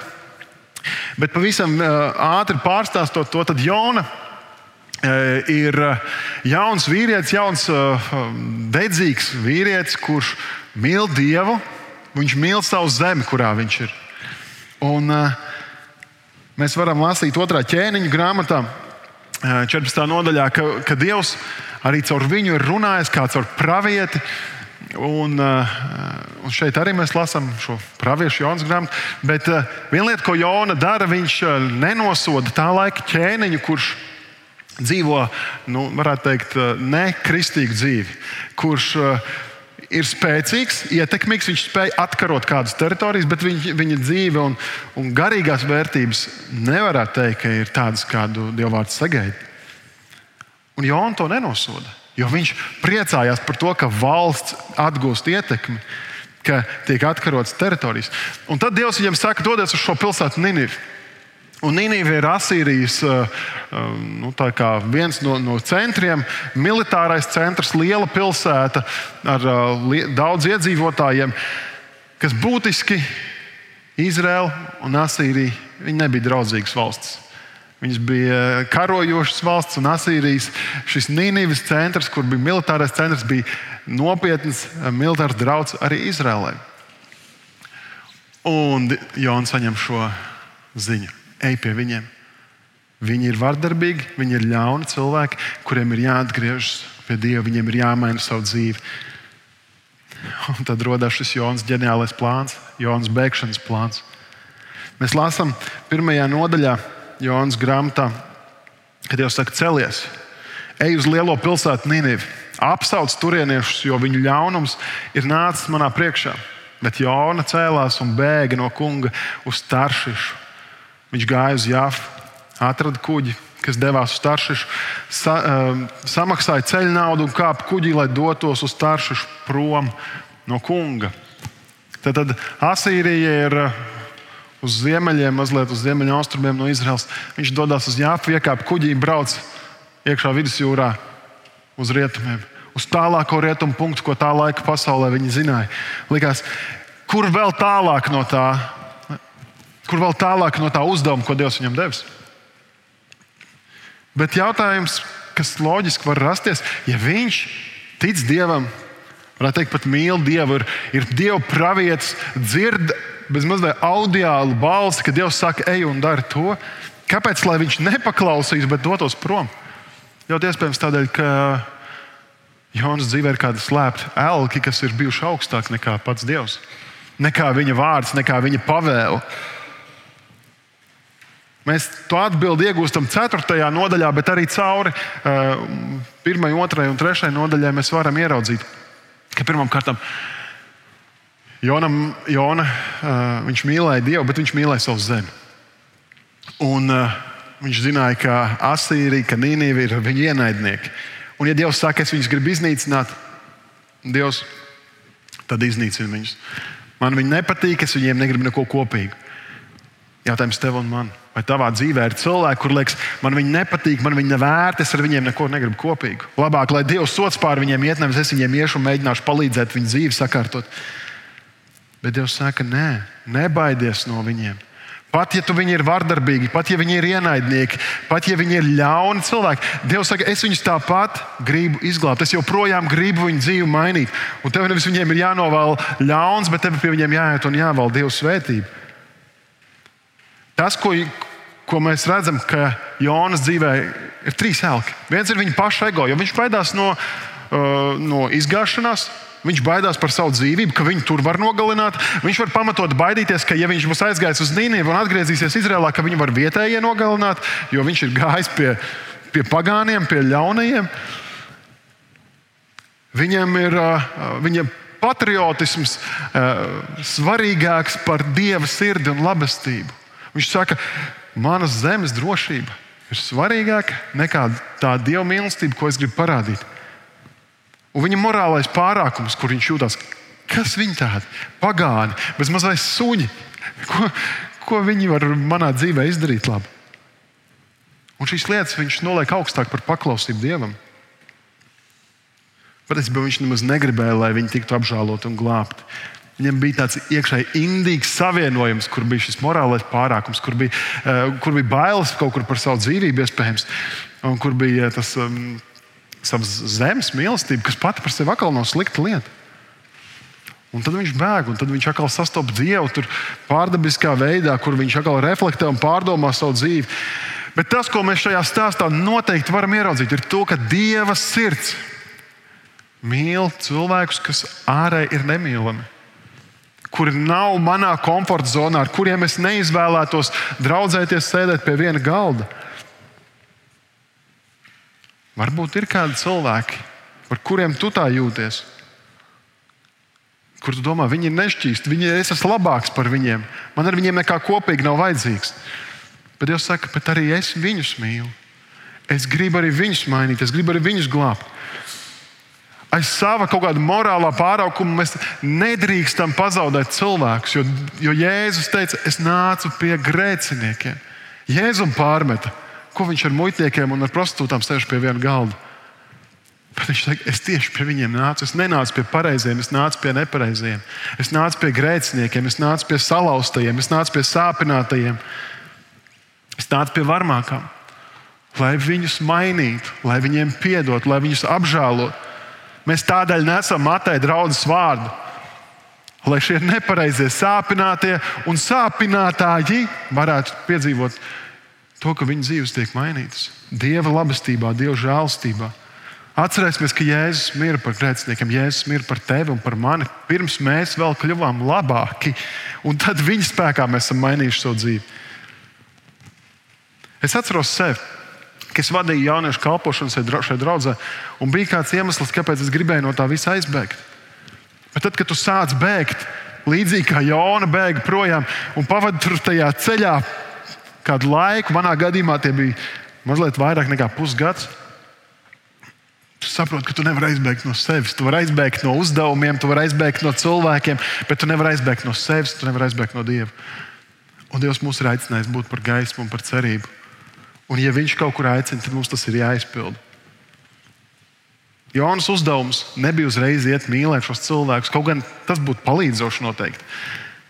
bet 1.21 1.35
pavisam 1.37 1.77
uh, 1.79 2.11
ātri 2.41 2.59
pārstāstot 2.65 3.31
to, 3.31 3.45
tad 3.47 3.63
Jona 3.63 4.03
Eh, 4.99 5.45
ir 5.47 5.77
eh, 5.79 5.99
jauns 6.51 6.89
vīrietis, 6.91 7.31
jauns, 7.31 7.69
eh, 7.71 8.09
dedzīgs 8.75 9.31
vīrietis, 9.45 9.95
kurš 10.03 10.33
mīl 10.75 11.07
Dievu. 11.15 11.55
Viņš 12.19 12.35
mīl 12.35 12.65
savu 12.67 12.91
zemi, 12.91 13.23
kurā 13.23 13.53
viņš 13.55 13.77
ir. 13.85 13.93
Un, 14.83 15.13
mēs 16.59 16.77
varam 16.79 17.05
lasīt 17.07 17.39
otrā 17.39 17.63
ķēniņa 17.67 18.13
grāmatā, 18.13 18.63
14. 19.39 20.03
nodaļā, 20.11 20.49
ka, 20.51 20.67
ka 20.87 20.97
Dievs 20.99 21.37
arī 21.87 22.03
caur 22.03 22.25
viņu 22.27 22.57
ir 22.57 22.65
runājis 22.67 23.13
kā 23.15 23.29
caur 23.31 23.47
pravieti. 23.59 24.21
Un, 24.99 25.37
un 25.39 26.55
šeit 26.55 26.79
arī 26.81 26.95
mēs 26.97 27.13
lasām 27.15 27.51
šo 27.61 27.77
praviešu 28.01 28.43
Jonas 28.43 28.65
grāmatu. 28.67 28.95
Bet 29.27 29.47
viena 29.93 30.09
lieta, 30.09 30.25
ko 30.27 30.35
Jona 30.39 30.75
dara, 30.79 31.07
viņš 31.11 31.41
nenosoda 31.77 32.55
tā 32.57 32.71
laika 32.75 33.05
ķēniņu, 33.11 33.61
kurš 33.67 33.93
dzīvo, 34.79 35.25
nu, 35.75 35.89
varētu 35.99 36.25
teikt, 36.25 36.57
eh, 36.57 36.83
nekristīgu 36.97 37.75
dzīvi, 37.75 38.17
kurš 38.59 38.89
uh, 38.99 39.33
ir 39.95 40.07
spēcīgs, 40.07 40.89
ietekmīgs, 40.93 41.49
viņš 41.49 41.63
spēj 41.71 41.93
atkarot 42.01 42.47
kādas 42.49 42.77
teritorijas, 42.79 43.29
bet 43.29 43.45
viņa, 43.45 43.75
viņa 43.79 44.01
dzīve 44.03 44.43
un, 44.43 44.57
un 45.01 45.13
garīgās 45.17 45.65
vērtības 45.69 46.25
nevarētu 46.67 47.21
teikt, 47.21 47.41
ka 47.43 47.53
ir 47.63 47.73
tādas, 47.75 48.05
kādu 48.09 48.51
Dievvvārds 48.57 48.99
sagaida. 49.01 49.37
Un 50.79 50.87
Jona 50.87 51.17
to 51.19 51.27
nenosoda, 51.31 51.89
jo 52.19 52.29
viņš 52.31 52.53
priecājās 52.85 53.41
par 53.47 53.59
to, 53.59 53.73
ka 53.75 53.89
valsts 53.91 54.55
atgūst 54.79 55.31
ietekmi, 55.33 55.81
ka 56.47 56.61
tiek 56.87 57.03
atkarotas 57.09 57.57
teritorijas. 57.59 58.13
Un 58.49 58.61
tad 58.61 58.77
Dievs 58.77 59.01
viņam 59.01 59.17
saka, 59.19 59.45
dodies 59.45 59.75
uz 59.75 59.83
šo 59.83 59.97
pilsētu 59.99 60.45
Ninivu. 60.45 60.77
Un 61.67 61.75
Nīnīva 61.75 62.21
ir 62.21 62.27
Asīrijas 62.29 63.01
uh, 63.03 63.41
um, 63.75 64.03
nu, 64.23 64.33
viens 64.93 65.19
no, 65.27 65.39
no 65.43 65.57
centriem, 65.59 66.23
militārais 66.55 67.27
centrs, 67.35 67.75
liela 67.75 68.07
pilsēta 68.07 68.85
ar 69.27 69.47
li 69.91 70.05
daudz 70.15 70.47
iedzīvotājiem, 70.53 71.35
kas 72.23 72.37
būtiski 72.39 73.01
Izraela 73.99 74.53
un 74.87 74.95
Asīrija 75.03 75.91
nebija 75.91 76.29
draudzīgas 76.29 76.77
valstis. 76.79 77.19
Viņas 77.83 77.99
bija 78.03 78.39
karojošas 78.71 79.43
valsts, 79.47 79.79
un 79.79 79.91
Asīrijas 79.91 80.49
šis 80.91 81.11
Nīnīvas 81.11 81.67
centrs, 81.67 82.11
kur 82.11 82.27
bija 82.27 82.43
militārais 82.43 82.95
centrs, 82.95 83.27
bija 83.27 83.47
nopietns 83.87 84.65
militārs 84.95 85.39
drauds 85.39 85.79
arī 85.83 86.05
Izraēlai. 86.11 86.57
Un 88.47 88.91
Jons 89.19 89.55
saņem 89.55 89.79
šo 89.79 90.07
ziņu. 90.79 91.18
Ej 91.45 91.59
pie 91.63 91.75
viņiem. 91.77 92.07
Viņi 92.99 93.29
ir 93.31 93.37
vardarbīgi, 93.39 94.15
viņi 94.19 94.35
ir 94.41 94.47
ļauni 94.51 94.89
cilvēki, 94.91 95.39
kuriem 95.67 95.93
ir 95.95 96.09
jāatgriežas 96.09 96.81
pie 97.07 97.17
Dieva, 97.21 97.45
viņiem 97.47 97.69
ir 97.71 97.79
jāmaina 97.85 98.23
savu 98.23 98.43
dzīvi. 98.43 98.81
Un 100.51 100.67
tad 100.67 100.83
rodas 100.83 101.15
šis 101.15 101.37
Jonas 101.37 101.67
ģeniālais 101.67 102.15
plāns, 102.19 102.57
Jonas 102.83 103.11
bēgšanas 103.15 103.61
plāns. 103.63 104.03
Mēs 104.99 105.15
lasām 105.15 105.55
pirmajā 105.93 106.27
nodaļā 106.27 106.75
Jonas 107.23 107.59
grāmatā, 107.59 108.09
kad 109.07 109.23
jau 109.23 109.31
saka, 109.31 109.55
celies, 109.55 110.03
ej 110.83 110.99
uz 110.99 111.07
lielo 111.07 111.37
pilsētu 111.39 111.87
Nīnivu, 111.91 112.27
apsauc 112.59 113.15
turieniešus, 113.23 113.85
jo 113.87 113.99
viņu 114.03 114.25
ļaunums 114.27 114.75
ir 115.15 115.31
nācis 115.31 115.71
manā 115.71 115.87
priekšā. 115.95 116.35
Bet 116.83 116.99
Jona 117.03 117.47
cēlās 117.47 117.99
un 118.03 118.13
bēga 118.19 118.59
no 118.59 118.69
kunga 118.75 119.11
uz 119.47 119.63
Taršišu. 119.71 120.48
Viņš 121.15 121.29
gāja 121.29 121.57
uz 121.57 121.67
Jāfu, 121.69 122.03
atrada 122.61 123.01
kuģi, 123.01 123.35
kas 123.65 123.79
devās 123.81 124.15
uz 124.17 124.23
Taršišu, 124.25 124.67
sa, 125.13 125.37
uh, 125.39 125.85
samaksāja 126.09 126.67
ceļu 126.69 126.93
naudu 126.93 127.25
un 127.27 127.35
kāpa 127.35 127.67
kuģī, 127.71 127.95
lai 127.97 128.09
dotos 128.13 128.63
uz 128.67 128.75
Taršišu 128.77 129.29
prom 129.47 129.89
no 130.49 130.61
kunga. 130.65 131.13
Tad, 132.03 132.15
tad 132.21 132.35
Asīrija 132.63 133.33
ir 133.49 133.59
uh, 133.65 133.81
uz 134.65 134.81
ziemeļiem, 134.83 135.35
mazliet 135.35 135.73
uz 135.73 135.83
ziemeļaustrumiem 135.87 136.59
no 136.59 136.69
Izraels. 136.71 137.09
Viņš 137.39 137.55
dodas 137.57 137.89
uz 137.91 137.99
Jāfu, 138.01 138.35
iekāpa 138.35 138.67
kuģī, 138.69 138.95
brauc 138.99 139.35
iekšā 140.09 140.33
vidusjūrā 140.37 140.93
uz 141.79 141.93
rietumiem. 141.95 142.43
Uz 142.77 142.87
tālāko 142.91 143.41
rietumu 143.43 143.75
punktu, 143.75 144.05
ko 144.07 144.15
tā 144.19 144.31
laika 144.35 144.63
pasaulē 144.67 145.11
viņi 145.15 145.35
zināja. 145.41 145.71
Likās, 146.13 146.45
kur 147.11 147.27
vēl 147.33 147.55
tālāk 147.59 148.11
no 148.13 148.23
tā, 148.29 148.53
kur 149.89 150.03
vēl 150.03 150.17
tālāk 150.19 150.61
no 150.63 150.71
tā 150.73 150.83
uzdevuma, 150.87 151.25
ko 151.27 151.37
Dievs 151.39 151.61
viņam 151.61 151.77
devis? 151.79 152.03
Bet 154.19 154.37
jautājums, 154.37 155.01
kas 155.39 155.57
loģiski 155.63 156.09
var 156.09 156.21
rasties, 156.31 156.63
ja 156.91 156.99
viņš 156.99 157.43
tic 158.03 158.25
Dievam, 158.27 158.67
varētu 159.39 159.61
teikt, 159.61 159.75
pat 159.75 159.87
mīl 159.91 160.19
Dievu, 160.27 160.59
ir, 160.59 160.67
ir 160.97 161.07
Dieva 161.15 161.39
pravietis, 161.45 162.15
dzird 162.35 162.93
bez 163.33 163.47
mazliet 163.47 163.79
audiālu 163.85 164.57
balsi, 164.59 165.05
ka 165.05 165.15
Dievs 165.15 165.39
saka, 165.39 165.67
ej 165.71 165.87
un 165.87 166.01
dari 166.03 166.25
to. 166.33 166.57
Kāpēc 167.09 167.45
lai 167.49 167.59
viņš 167.63 167.81
nepaklausīs, 167.85 168.67
bet 168.69 168.85
dotos 168.85 169.17
prom? 169.17 169.49
Ļoti 170.29 170.51
iespējams 170.51 170.81
tādēļ, 170.83 171.07
ka 171.15 171.29
Jonas 172.77 173.09
dzīvē 173.09 173.33
ir 173.33 173.41
kāda 173.41 173.63
slēpta 173.63 174.11
elki, 174.21 174.61
kas 174.65 174.83
ir 174.85 174.97
bijuši 174.97 175.25
augstāki 175.31 175.73
nekā 175.77 175.97
pats 176.05 176.27
Dievs, 176.29 176.59
nekā 177.23 177.53
viņa 177.57 177.77
vārds, 177.79 178.13
nekā 178.19 178.43
viņa 178.45 178.61
pavēle. 178.67 179.23
Mēs 181.69 181.89
to 182.09 182.17
atbildi 182.23 182.71
iegūstam 182.71 183.09
4. 183.11 183.59
nodaļā, 183.75 184.09
bet 184.17 184.33
arī 184.33 184.47
cauri 184.49 184.93
1, 185.25 186.03
2 186.25 186.89
un 186.89 187.01
3 187.01 187.31
nodaļai 187.35 187.73
mēs 187.77 187.93
varam 187.93 188.17
ieraudzīt, 188.17 188.65
ka 189.37 189.45
pirmkārt 189.45 189.93
Jonam, 191.59 192.15
Jona, 192.31 192.65
viņš 193.49 193.65
mīlēja 193.67 194.05
Dievu, 194.07 194.25
bet 194.29 194.39
viņš 194.39 194.55
mīlēja 194.55 194.85
savu 194.85 195.03
zemi. 195.03 195.33
Un, 196.63 196.87
viņš 197.65 197.81
zināja, 197.83 198.19
ka 198.23 198.35
Asīrija, 198.71 199.27
ka 199.27 199.39
Nīnīva 199.39 199.85
ir 199.85 199.97
viņa 200.03 200.29
ienaidnieki. 200.31 200.93
Un, 201.43 201.51
ja 201.51 201.57
Dievs 201.59 201.83
saka, 201.83 202.07
es 202.07 202.15
viņus 202.15 202.31
gribu 202.31 202.53
iznīcināt, 202.55 203.11
Dievs 204.07 204.45
tad 205.51 205.63
iznīcina 205.67 206.11
viņus. 206.13 206.37
Man 207.03 207.19
viņi 207.19 207.35
nepatīk, 207.35 207.83
es 207.83 207.97
viņiem 207.99 208.23
negribu 208.23 208.47
neko 208.47 208.65
kopīgu. 208.71 209.19
Jautājums 210.27 210.63
tev 210.63 210.79
un 210.79 210.91
man. 210.91 211.11
Vai 211.39 211.45
tavā 211.47 211.69
dzīvē 211.71 212.09
ir 212.09 212.15
cilvēki, 212.19 212.59
kuriem 212.59 212.81
liekas, 212.81 212.97
man 213.23 213.37
viņi 213.39 213.53
nepatīk, 213.55 214.01
man 214.03 214.17
viņi 214.19 214.33
nevērti, 214.33 214.83
es 214.83 214.95
ar 214.97 215.05
viņiem 215.05 215.29
neko 215.29 215.47
negribu 215.53 215.77
kopīgu. 215.79 216.27
Labāk, 216.35 216.73
lai 216.75 216.81
Dievs 216.83 217.13
sots 217.15 217.39
pār 217.39 217.61
viņiem 217.63 217.85
iet, 217.87 218.01
nevis 218.03 218.19
es 218.19 218.33
viņiem 218.35 218.57
iešu 218.59 218.81
un 218.81 218.89
mēģināšu 218.89 219.23
palīdzēt 219.23 219.77
viņu 219.77 219.87
dzīvi 219.93 220.17
sakārtot. 220.17 220.67
Bet 222.03 222.17
Dievs 222.17 222.35
saka, 222.41 222.67
nē, 222.67 222.89
nebaidies 223.31 224.09
no 224.11 224.25
viņiem. 224.27 224.57
Pat 225.15 225.37
ja 225.39 225.45
viņi 225.47 225.77
ir 225.77 225.85
vardarbīgi, 225.87 226.51
pat 226.51 226.73
ja 226.73 226.81
viņi 226.81 226.99
ir 226.99 227.07
ienaidnieki, 227.13 227.79
pat 228.11 228.27
ja 228.27 228.35
viņi 228.37 228.59
ir 228.59 228.67
ļauni 228.83 229.23
cilvēki, 229.31 229.71
Dievs 229.95 230.11
saka, 230.11 230.27
es 230.27 230.43
viņus 230.43 230.65
tāpat 230.67 231.23
gribu 231.47 231.79
izglābt. 231.87 232.27
Es 232.27 232.35
joprojām 232.35 232.91
gribu 232.91 233.31
viņu 233.31 233.45
dzīvi 233.47 233.71
mainīt. 233.71 234.11
Un 234.43 234.51
tev 234.51 234.67
nevis 234.67 234.91
viņiem 234.91 235.15
ir 235.15 235.23
jānovēl 235.23 235.79
ļauns, 236.03 236.51
bet 236.51 236.67
tev 236.67 236.83
pie 236.83 236.91
viņiem 236.97 237.15
jāiet 237.15 237.47
un 237.47 237.63
jāvēl 237.63 237.95
Dieva 237.95 238.11
svētība. 238.11 238.67
Tas, 240.59 240.75
ko, 240.75 240.91
ko 241.69 241.81
mēs 241.85 242.07
redzam, 242.09 242.41
ka 242.49 242.73
Jonas 243.03 243.45
dzīvē 243.45 243.73
ir 244.29 244.37
trīs 244.39 244.63
elki. 244.67 244.95
Viens 245.13 245.31
ir 245.31 245.39
viņa 245.41 245.57
paša 245.57 245.91
ego, 245.93 246.09
jo 246.09 246.17
viņš 246.19 246.35
baidās 246.37 246.75
no, 246.77 246.93
uh, 246.95 247.97
no 248.01 248.29
izgāšanās. 248.35 249.09
Viņš 249.47 249.61
baidās 249.63 249.99
par 250.01 250.11
savu 250.11 250.33
dzīvību, 250.35 250.75
ka 250.75 250.83
viņu 250.83 251.05
tur 251.07 251.21
var 251.23 251.39
nogalināt. 251.39 251.95
Viņš 252.25 252.41
var 252.43 252.51
pamatot 252.57 252.95
baidīties, 252.99 253.45
ka, 253.47 253.55
ja 253.55 253.69
viņš 253.71 253.87
būs 253.87 254.03
aizgājis 254.09 254.43
uz 254.43 254.51
Nīniju 254.57 254.89
un 254.91 254.99
atgriezīsies 254.99 255.61
Izrēlā, 255.61 255.93
ka 255.95 256.03
viņu 256.03 256.19
var 256.19 256.33
vietējie 256.35 256.81
nogalināt, 256.83 257.39
jo 257.71 257.85
viņš 257.87 258.03
ir 258.09 258.17
gājis 258.17 258.51
pie, 258.57 258.75
pie 259.31 259.45
pagāniem, 259.47 260.09
pie 260.11 260.25
ļaunajiem. 260.27 260.91
Viņam 263.19 263.55
ir 263.63 263.79
uh, 263.79 264.11
viņa 264.43 264.67
patriotisms 264.99 265.97
uh, 265.99 266.83
svarīgāks 267.07 268.01
par 268.05 268.27
dieva 268.35 268.67
sirdi 268.67 269.15
un 269.15 269.23
labestību. 269.23 269.95
Viņš 270.35 270.51
saka, 270.51 270.77
manas 271.39 271.79
zemes 271.81 272.15
drošība 272.17 272.75
ir 273.09 273.21
svarīgāka 273.21 273.97
nekā 274.19 274.45
tā 274.83 274.97
dieva 275.01 275.25
mīlestība, 275.27 275.77
ko 275.79 275.89
es 275.89 275.99
gribu 276.01 276.17
parādīt. 276.19 276.61
Un 277.97 278.05
viņa 278.05 278.19
morālais 278.21 278.69
pārākums, 278.71 279.37
kur 279.39 279.53
viņš 279.55 279.69
jūtas, 279.71 279.97
kas 280.49 280.77
viņi 280.79 280.99
tādi 280.99 281.25
pagāni, 281.63 282.17
bez 282.39 282.51
mazais 282.53 282.85
suņi, 282.97 283.29
ko, 283.89 284.11
ko 284.69 284.83
viņi 284.85 285.09
var 285.11 285.25
manā 285.35 285.73
dzīvē 285.77 286.05
izdarīt 286.09 286.51
labi. 286.51 286.69
Un 288.19 288.29
šīs 288.29 288.49
lietas 288.51 288.77
viņš 288.79 289.01
noliek 289.07 289.33
augstāk 289.33 289.71
par 289.71 289.85
paklausību 289.87 290.43
dievam. 290.43 290.75
Patiesībā 292.89 293.23
viņš 293.23 293.43
nemaz 293.45 293.63
negribēja, 293.63 294.17
lai 294.17 294.33
viņi 294.37 294.55
tiktu 294.57 294.75
apžēloti 294.79 295.29
un 295.29 295.37
glābti. 295.39 295.85
Viņam 296.39 296.59
bija 296.63 296.85
tāds 296.85 297.01
iekšēji 297.11 297.49
indīgs 297.59 298.13
savienojums, 298.15 298.87
kur 298.93 299.03
bija 299.11 299.25
šis 299.25 299.41
morālais 299.43 299.83
pārākums, 299.91 300.39
kur 300.43 300.55
bija, 300.59 300.71
uh, 301.03 301.33
kur 301.43 301.57
bija 301.57 301.67
bailes 301.67 302.13
kaut 302.19 302.37
kur 302.37 302.45
par 302.47 302.61
savu 302.63 302.79
dzīvību, 302.79 303.25
iespējams, 303.25 303.67
un 304.29 304.39
kur 304.39 304.55
bija 304.55 304.87
uh, 304.87 304.95
tas 304.95 305.11
um, 305.19 305.57
savs 306.23 306.53
zemes 306.77 307.11
mīlestība, 307.19 307.65
kas 307.67 307.81
pati 307.83 308.05
par 308.05 308.15
sevi 308.15 308.31
atkal 308.31 308.55
nav 308.55 308.69
slikta 308.71 309.03
lieta. 309.03 309.35
Un 310.77 310.85
tad 310.85 310.95
viņš 310.95 311.17
bēg, 311.19 311.51
un 311.51 311.59
tad 311.59 311.73
viņš 311.73 311.91
atkal 311.91 312.11
sastopas 312.13 312.55
Dievu 312.55 312.87
tur 312.93 313.11
pārdabiskā 313.49 314.15
veidā, 314.21 314.55
kur 314.63 314.79
viņš 314.79 315.01
atkal 315.01 315.19
reflektē 315.25 315.67
un 315.67 315.81
pārdomā 315.81 316.31
savu 316.37 316.55
dzīvi. 316.55 316.87
Bet 317.57 317.73
tas, 317.73 317.91
ko 317.91 318.05
mēs 318.07 318.23
šajā 318.23 318.45
stāstā 318.47 318.93
noteikti 318.93 319.51
varam 319.51 319.75
ieraudzīt, 319.75 320.13
ir 320.15 320.23
tas, 320.23 320.49
ka 320.53 320.63
Dieva 320.71 321.19
sirds 321.19 321.75
mīl 323.03 323.51
cilvēkus, 323.59 324.23
kas 324.23 324.47
ārēji 324.71 325.17
ir 325.17 325.27
nemīlami 325.27 325.98
kuri 326.95 327.13
nav 327.15 327.59
manā 327.63 327.93
komforta 328.03 328.49
zonā, 328.51 328.83
ar 328.85 328.93
kuriem 328.93 329.25
es 329.27 329.37
neizvēlētos 329.43 330.33
draudzēties, 330.63 331.29
sēdēt 331.29 331.65
pie 331.67 331.77
viena 331.81 332.01
galda. 332.03 332.49
Varbūt 335.39 335.79
ir 335.79 335.87
kādi 335.91 336.19
cilvēki, 336.19 336.81
par 337.29 337.41
kuriem 337.47 337.77
tu 337.79 337.93
tā 337.95 338.09
jūties. 338.11 338.65
Kur 340.59 340.75
tu 340.75 340.83
domā, 340.83 341.07
viņi 341.07 341.29
ir 341.31 341.37
nešķīsti, 341.37 341.91
viņi, 341.93 342.09
es 342.19 342.33
esmu 342.35 342.51
labāks 342.57 342.91
par 342.91 343.07
viņiem, 343.13 343.45
man 343.77 343.87
ar 343.87 343.95
viņiem 343.95 344.19
nekā 344.19 344.41
kopīgi 344.43 344.87
nav 344.87 344.99
vajadzīgs. 344.99 345.53
Bet 346.39 346.51
Dievs 346.51 346.67
saka, 346.67 346.91
bet 346.95 347.07
arī 347.13 347.29
es 347.37 347.53
viņus 347.59 347.95
mīlu. 348.03 348.27
Es 349.11 349.25
gribu 349.31 349.61
arī 349.61 349.71
viņus 349.73 350.09
mainīt, 350.11 350.43
es 350.43 350.51
gribu 350.55 350.75
arī 350.75 350.83
viņus 350.91 351.07
glābt 351.11 351.47
aiz 352.95 353.11
sava 353.13 353.47
kaut 353.51 353.63
kāda 353.67 353.83
morālā 353.83 354.31
pāraukuma 354.37 355.03
mēs 355.03 355.15
nedrīkstam 355.45 356.33
pazaudēt 356.37 356.95
cilvēkus. 356.97 357.57
Jo, 357.59 357.65
jo 358.09 358.15
Jēzus 358.17 358.71
teica, 358.73 359.01
es 359.09 359.21
nācu 359.21 359.71
pie 359.81 359.95
grēciniekiem. 360.01 360.97
Jēzum 361.49 361.95
pārmeta, 361.97 362.53
ko 362.97 363.09
viņš 363.09 363.29
ar 363.29 363.37
muitniekiem 363.37 363.95
un 363.95 364.05
ar 364.05 364.13
prostitūtām 364.13 364.65
sēž 364.65 364.89
pie 364.89 365.01
viena 365.03 365.21
galda. 365.23 365.57
Bet 366.77 366.91
viņš 366.93 367.05
teica, 367.09 367.27
es 367.33 367.43
tieši 367.45 367.73
pie 367.75 367.87
viņiem 367.89 368.15
nācu. 368.15 368.47
Es 368.47 368.55
nenācu 368.59 368.99
pie 368.99 369.05
pareiziem, 369.11 369.61
es 369.61 369.73
nācu 369.75 370.01
pie 370.03 370.13
nepareiziem. 370.17 370.83
Es 371.21 371.33
nācu 371.35 371.61
pie 371.63 371.73
grēciniekiem, 371.75 372.47
es 372.49 372.61
nācu 372.63 372.89
pie 372.91 373.01
salauztajiem, 373.03 373.81
es 373.83 373.91
nācu 373.93 374.15
pie 374.15 374.25
sāpinātajiem. 374.29 375.19
Es 376.59 376.71
nācu 376.71 376.97
pie 376.97 377.05
varmākām, 377.07 377.63
lai 378.59 378.73
viņus 378.83 379.21
mainītu, 379.23 379.93
lai 380.07 380.19
viņiem 380.23 380.57
piedotu, 380.63 381.11
lai 381.11 381.21
viņus 381.23 381.45
apžēlotu. 381.47 382.28
Mēs 382.89 383.05
tādēļ 383.05 383.45
nesam 383.45 383.83
Mateja 383.85 384.21
draudzes 384.23 384.65
vārdu, 384.69 385.11
lai 386.29 386.39
šie 386.41 386.57
nepareizie 386.63 387.29
sāpinātie 387.33 388.17
un 388.49 388.57
sāpinātāji 388.61 389.85
varētu 390.17 390.57
piedzīvot 390.69 391.19
to, 392.01 392.15
ka 392.15 392.29
viņu 392.29 392.47
dzīves 392.47 392.73
tiek 392.73 392.95
mainītas. 392.97 393.51
Dieva 393.69 394.13
labestībā, 394.21 394.73
Dieva 394.77 394.97
žēlstībā. 394.97 395.69
Atcerēsimies, 396.39 396.95
ka 396.95 397.03
Jēzus 397.03 397.57
mira 397.59 397.81
par 397.83 397.97
grēciniekiem, 397.99 398.53
Jēzus 398.55 398.87
mira 398.87 399.03
par 399.09 399.19
tevi 399.27 399.51
un 399.51 399.59
par 399.59 399.75
mani. 399.75 400.07
Pirms 400.29 400.61
mēs 400.63 400.95
vēl 401.01 401.17
kļuvām 401.19 401.65
labāki, 401.67 402.31
un 402.87 403.01
tad 403.01 403.19
viņa 403.27 403.49
spēkā 403.49 403.89
mēs 403.91 404.07
esam 404.07 404.23
mainījuši 404.23 404.63
savu 404.63 404.79
dzīvi. 404.79 405.03
Es 407.27 407.35
atceros 407.35 407.73
sevi, 407.75 407.99
ka 408.73 408.83
es 408.85 408.91
vadīju 408.95 409.27
jauniešu 409.27 409.63
kalpošanu 409.63 410.13
šeit 410.13 410.61
draudzē, 410.61 410.95
un 411.43 411.53
bija 411.55 411.73
kāds 411.77 411.95
iemesls, 411.97 412.35
kāpēc 412.35 412.63
es 412.65 412.73
gribēju 412.73 413.07
no 413.07 413.15
tā 413.17 413.27
visa 413.31 413.55
aizbēgt. 413.57 413.97
Bet 414.95 415.05
tad, 415.05 415.17
kad 415.19 415.29
tu 415.29 415.37
sāc 415.39 415.75
bēgt, 415.79 416.27
līdzīgi 416.69 417.09
kā 417.09 417.23
Jona 417.25 417.69
bēga 417.71 418.05
projām 418.07 418.47
un 418.77 418.87
pavadīja 418.89 419.25
tur 419.25 419.41
tajā 419.49 419.71
ceļā 419.85 420.15
kādu 421.07 421.31
laiku, 421.33 421.75
manā 421.77 421.95
gadījumā 421.99 422.37
tie 422.43 422.53
bija 422.53 422.77
mazliet 423.29 423.61
vairāk 423.61 423.89
nekā 423.93 424.11
pusgads. 424.17 424.69
Tu 426.39 426.47
saproti, 426.47 426.87
ka 426.87 426.95
tu 426.95 427.03
nevari 427.03 427.33
aizbēgt 427.33 427.65
no 427.67 427.75
sevis. 427.75 428.15
Tu 428.15 428.27
vari 428.27 428.45
aizbēgt 428.45 428.85
no 428.87 428.95
uzdevumiem, 429.01 429.59
tu 429.59 429.71
vari 429.71 429.89
aizbēgt 429.89 430.23
no 430.23 430.31
cilvēkiem, 430.31 431.01
bet 431.27 431.41
tu 431.43 431.49
nevari 431.51 431.75
aizbēgt 431.75 432.07
no 432.07 432.15
sevis, 432.15 432.55
tu 432.55 432.69
nevari 432.69 432.87
aizbēgt 432.87 433.17
no 433.19 433.25
Dieva. 433.27 433.51
Un 434.55 434.63
Dievs 434.63 434.79
mūs 434.85 435.03
ir 435.03 435.11
aicinājis 435.11 435.51
būt 435.53 435.67
par 435.69 435.83
gaismu 435.85 436.25
un 436.25 436.31
par 436.31 436.45
cerību. 436.47 436.98
Un, 437.69 437.81
ja 437.81 437.93
Viņš 437.93 438.17
kaut 438.17 438.35
kur 438.37 438.49
aicina, 438.49 438.81
tad 438.81 438.95
mums 438.97 439.11
tas 439.13 439.27
ir 439.29 439.41
jāizpild. 439.43 439.97
Jonas 441.97 442.29
uzdevums 442.29 442.83
nebija 443.01 443.29
uzreiz 443.31 443.65
iet 443.69 443.89
mīlēt 443.89 444.27
šos 444.27 444.45
cilvēkus, 444.45 444.93
kaut 444.93 445.07
gan 445.09 445.23
tas 445.49 445.61
būtu 445.61 445.85
palīdzoši 445.87 446.45
noteikti. 446.45 446.85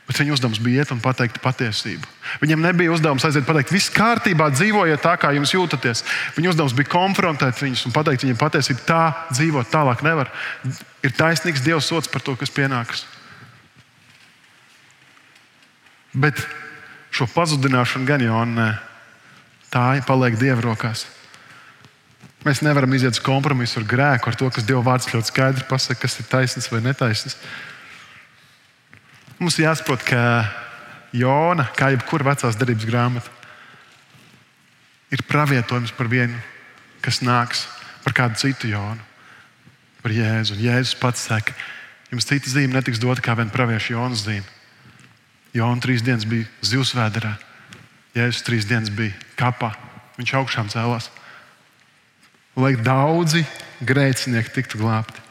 Bet 0.09 0.16
viņa 0.22 0.33
uzdevums 0.38 0.61
bija 0.64 0.85
iet 0.85 0.92
un 0.94 1.02
pateikt 1.04 1.37
patiesību. 1.44 2.07
Viņam 2.40 2.62
nebija 2.64 2.94
uzdevums 2.94 3.26
aiziet 3.28 3.42
un 3.42 3.48
pateikt, 3.50 3.74
viss 3.74 3.92
kārtībā, 3.92 4.46
dzīvojiet 4.54 5.02
tā, 5.04 5.18
kā 5.20 5.35
jums 5.37 5.52
jūtaties. 5.52 6.00
Viņa 6.38 6.54
uzdevums 6.54 6.76
bija 6.78 6.88
konfrontēt 6.94 7.61
viņus 7.61 7.85
un 7.90 7.92
pateikt 7.92 8.24
viņiem 8.24 8.38
patiesību, 8.40 8.87
tā 8.88 9.02
dzīvot 9.35 9.68
tālāk 9.74 10.07
nevar. 10.07 10.31
Ir 11.04 11.12
taisnīgs 11.18 11.66
Dieva 11.66 11.83
sots 11.85 12.09
par 12.09 12.24
to, 12.24 12.38
kas 12.40 12.54
pienākas. 12.54 13.04
Bet 16.16 16.40
šo 17.12 17.28
pazudināšanu 17.35 18.09
gan 18.09 18.24
jau 18.24 18.40
nē, 18.48 18.70
tā 19.72 19.87
paliek 20.07 20.38
Dieva 20.40 20.62
rokās. 20.64 21.07
Mēs 22.46 22.62
nevaram 22.62 22.92
iziet 22.94 23.16
uz 23.16 23.22
kompromisu 23.24 23.81
ar 23.81 23.88
grēku, 23.88 24.31
ar 24.31 24.37
to, 24.38 24.50
kas 24.54 24.66
Dieva 24.66 24.85
vārds 24.87 25.11
ļoti 25.11 25.33
skaidri 25.33 25.66
pasaka, 25.68 26.00
kas 26.04 26.20
ir 26.20 26.28
taisnīgs 26.31 26.70
vai 26.70 26.81
netaisnīgs. 26.85 27.37
Mums 29.38 29.59
jāsaprot, 29.59 30.04
ka 30.07 30.20
Jona, 31.14 31.68
kā 31.78 31.90
jebkura 31.94 32.31
vecās 32.31 32.57
darbības 32.59 32.87
grāmata, 32.88 33.35
ir 35.14 35.24
pravietojums 35.28 35.94
par 35.96 36.11
vienu, 36.11 36.38
kas 37.04 37.22
nāks 37.24 37.66
par 38.04 38.14
kādu 38.16 38.38
citu 38.40 38.70
Jonu, 38.70 39.02
par 40.02 40.14
Jēzu. 40.14 40.57
Un 40.57 40.62
Jēzus 40.62 40.98
pats 41.00 41.26
saka, 41.31 41.54
jums 42.12 42.28
cita 42.28 42.50
zīme 42.50 42.76
netiks 42.76 43.00
dota 43.02 43.24
kā 43.24 43.35
viena 43.38 43.54
pravieša 43.54 43.94
Jonas 43.94 44.24
zīme. 44.26 44.46
Jona 45.57 45.81
trīs 45.83 46.04
dienas 46.04 46.26
bija 46.28 46.46
zivsvēderā, 46.62 47.35
Jēzus 48.18 48.44
trīs 48.46 48.66
dienas 48.68 48.90
bija 48.94 49.14
kapā, 49.38 49.72
viņš 50.18 50.35
augšām 50.40 50.68
cēlās. 50.72 51.09
Lai 52.59 52.74
daudzi 52.74 53.44
grēcinieki 53.87 54.54
tiktu 54.57 54.81
glābti. 54.83 55.22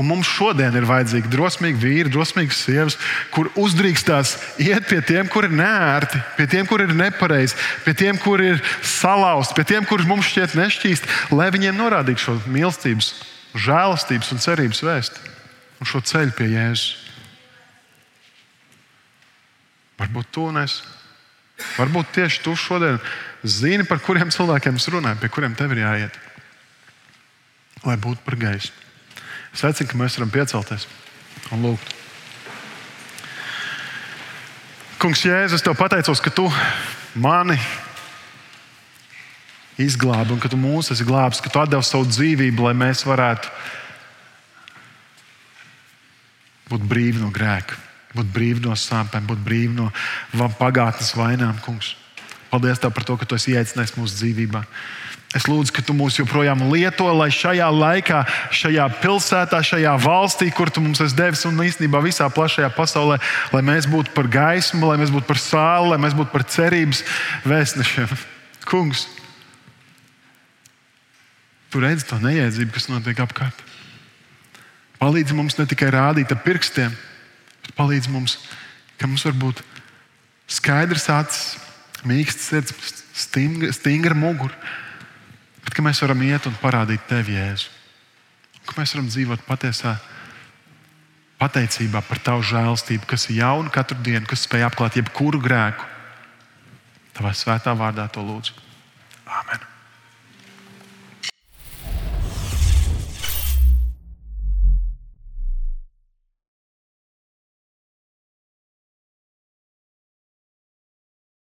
Un 0.00 0.06
mums 0.08 0.28
šodien 0.30 0.72
ir 0.78 0.86
vajadzīgi 0.88 1.28
drosmīgi 1.28 1.80
vīri, 1.82 2.12
drosmīgas 2.12 2.62
sievas, 2.64 2.96
kur 3.34 3.50
uzdrīkstās 3.60 4.32
iet 4.62 4.86
pie 4.88 5.00
tiem, 5.04 5.28
kur 5.28 5.44
ir 5.44 5.52
nērti, 5.52 6.20
pie 6.38 6.46
tiem, 6.48 6.68
kur 6.68 6.80
ir 6.80 6.94
nepareizi, 6.96 7.58
pie 7.84 7.92
tiem, 7.98 8.20
kur 8.20 8.40
ir 8.40 8.62
salauzti, 8.86 9.58
pie 9.58 9.66
tiem, 9.74 9.84
kurus 9.88 10.08
mums 10.08 10.30
šķiet 10.30 10.56
nešķīst, 10.56 11.10
lai 11.36 11.50
viņiem 11.52 11.76
norādītu 11.76 12.24
šo 12.24 12.38
mīlestības, 12.48 13.12
žēlastības 13.66 14.32
un 14.32 14.40
cerības 14.46 14.82
vēstu 14.86 15.30
un 15.80 15.88
šo 15.88 16.00
ceļu 16.04 16.36
pie 16.38 16.48
Jēzus. 16.54 17.09
Varbūt 20.00 20.32
to 20.32 20.48
nes. 20.54 20.80
Varbūt 21.76 22.14
tieši 22.16 22.42
tu 22.44 22.54
šodien 22.56 22.98
zini, 23.44 23.84
par 23.84 24.00
kuriem 24.00 24.32
cilvēkiem 24.32 24.78
es 24.80 24.88
runāju, 24.92 25.20
pie 25.20 25.28
kuriem 25.32 25.56
tev 25.56 25.74
ir 25.74 25.82
jāiet, 25.84 26.16
lai 27.84 27.96
būtu 28.00 28.24
par 28.24 28.38
gaisu. 28.40 28.72
Es 29.52 29.64
aicinu, 29.66 29.90
ka 29.90 29.98
mēs 30.00 30.16
varam 30.16 30.32
piecelties 30.32 30.86
un 31.52 31.66
lūgt. 31.66 31.96
Kungs, 35.00 35.22
Jēzus, 35.24 35.60
es 35.60 35.64
tev 35.64 35.76
pateicos, 35.78 36.20
ka 36.20 36.32
tu 36.32 36.46
mani 37.16 37.56
izglābi 39.80 40.34
un 40.34 40.40
ka 40.42 40.50
tu 40.52 40.58
mūs 40.60 40.92
esi 40.92 41.06
glābis, 41.08 41.40
ka 41.40 41.52
tu 41.52 41.62
devi 41.72 41.86
savu 41.88 42.08
dzīvību, 42.08 42.66
lai 42.66 42.74
mēs 42.76 43.06
varētu 43.08 43.48
būt 46.70 46.84
brīvi 46.86 47.22
no 47.22 47.30
grēka, 47.34 47.78
būt 48.16 48.30
brīvi 48.34 48.64
no 48.64 48.74
sāpēm, 48.78 49.28
būt 49.28 49.42
brīvi 49.44 49.76
no 49.76 49.90
pagātnes 50.58 51.14
vainām, 51.18 51.58
Kungs. 51.64 51.94
Paldies 52.50 52.82
Tev 52.82 52.90
par 52.94 53.06
to, 53.06 53.14
ka 53.16 53.28
Tu 53.28 53.38
esi 53.38 53.54
iecinājis 53.54 53.94
mūsu 53.98 54.18
dzīvībā. 54.18 54.64
Es 55.30 55.44
lūdzu, 55.46 55.70
ka 55.70 55.82
tu 55.86 55.94
mūs 55.94 56.16
joprojām 56.18 56.64
lieto, 56.72 57.06
lai 57.14 57.28
šajā 57.30 57.68
laikā, 57.70 58.24
šajā 58.50 58.88
pilsētā, 58.98 59.60
šajā 59.62 59.92
valstī, 60.02 60.48
kur 60.50 60.72
tu 60.74 60.82
mums 60.82 60.98
esi 61.04 61.14
devis, 61.14 61.44
un 61.46 61.60
īstenībā 61.62 62.00
visā 62.02 62.26
plašajā 62.34 62.66
pasaulē, 62.74 63.20
lai 63.54 63.60
mēs 63.62 63.86
būtu 63.86 64.10
par 64.16 64.26
gaismu, 64.26 64.90
lai 64.90 64.98
mēs 64.98 65.12
būtu 65.14 65.28
par 65.28 65.38
sāli, 65.38 65.92
lai 65.92 66.00
mēs 66.02 66.16
būtu 66.18 66.34
par 66.34 66.42
cerības 66.50 67.04
vēstnešiem. 67.46 68.10
Kungs, 68.70 69.04
tu 71.70 71.78
redzi 71.78 72.10
to 72.10 72.18
neiedzību, 72.18 72.74
kas 72.74 72.90
notiek 72.90 73.22
apkārt. 73.22 73.62
Palīdzi 74.98 75.38
mums 75.38 75.54
ne 75.62 75.70
tikai 75.70 75.94
rādīt 75.94 76.34
ar 76.34 76.42
pirkstiem, 76.42 76.90
bet 76.90 77.09
palīdzi 77.78 78.12
mums, 78.12 78.36
ka 78.98 79.08
mums 79.08 79.24
var 79.28 79.36
būt 79.40 79.64
skaidrs 80.50 81.08
acis, 81.12 81.58
mīksts 82.06 82.50
sirds, 82.50 82.94
stingra, 83.26 83.72
stingra 83.76 84.16
mugura 84.16 84.56
bet 85.70 85.76
ka 85.78 85.84
mēs 85.86 86.00
varam 86.02 86.22
iet 86.26 86.48
un 86.50 86.56
parādīt 86.58 87.04
tevi, 87.06 87.36
Jēzu. 87.38 87.68
Ka 88.66 88.74
mēs 88.74 88.94
varam 88.96 89.06
dzīvot 89.06 89.44
patiesā 89.46 89.92
pateicībā 91.38 92.02
par 92.08 92.18
tavu 92.26 92.42
žēlstību, 92.48 93.06
kas 93.06 93.28
ir 93.30 93.38
jauna 93.44 93.70
katru 93.70 94.00
dienu, 94.02 94.26
kas 94.26 94.42
spēj 94.48 94.66
apklāt 94.66 94.98
jebkuru 94.98 95.38
grēku. 95.40 95.86
Tavā 97.14 97.30
svētā 97.38 97.76
vārdā 97.78 98.08
to 98.10 98.24
lūdzu. 98.26 98.56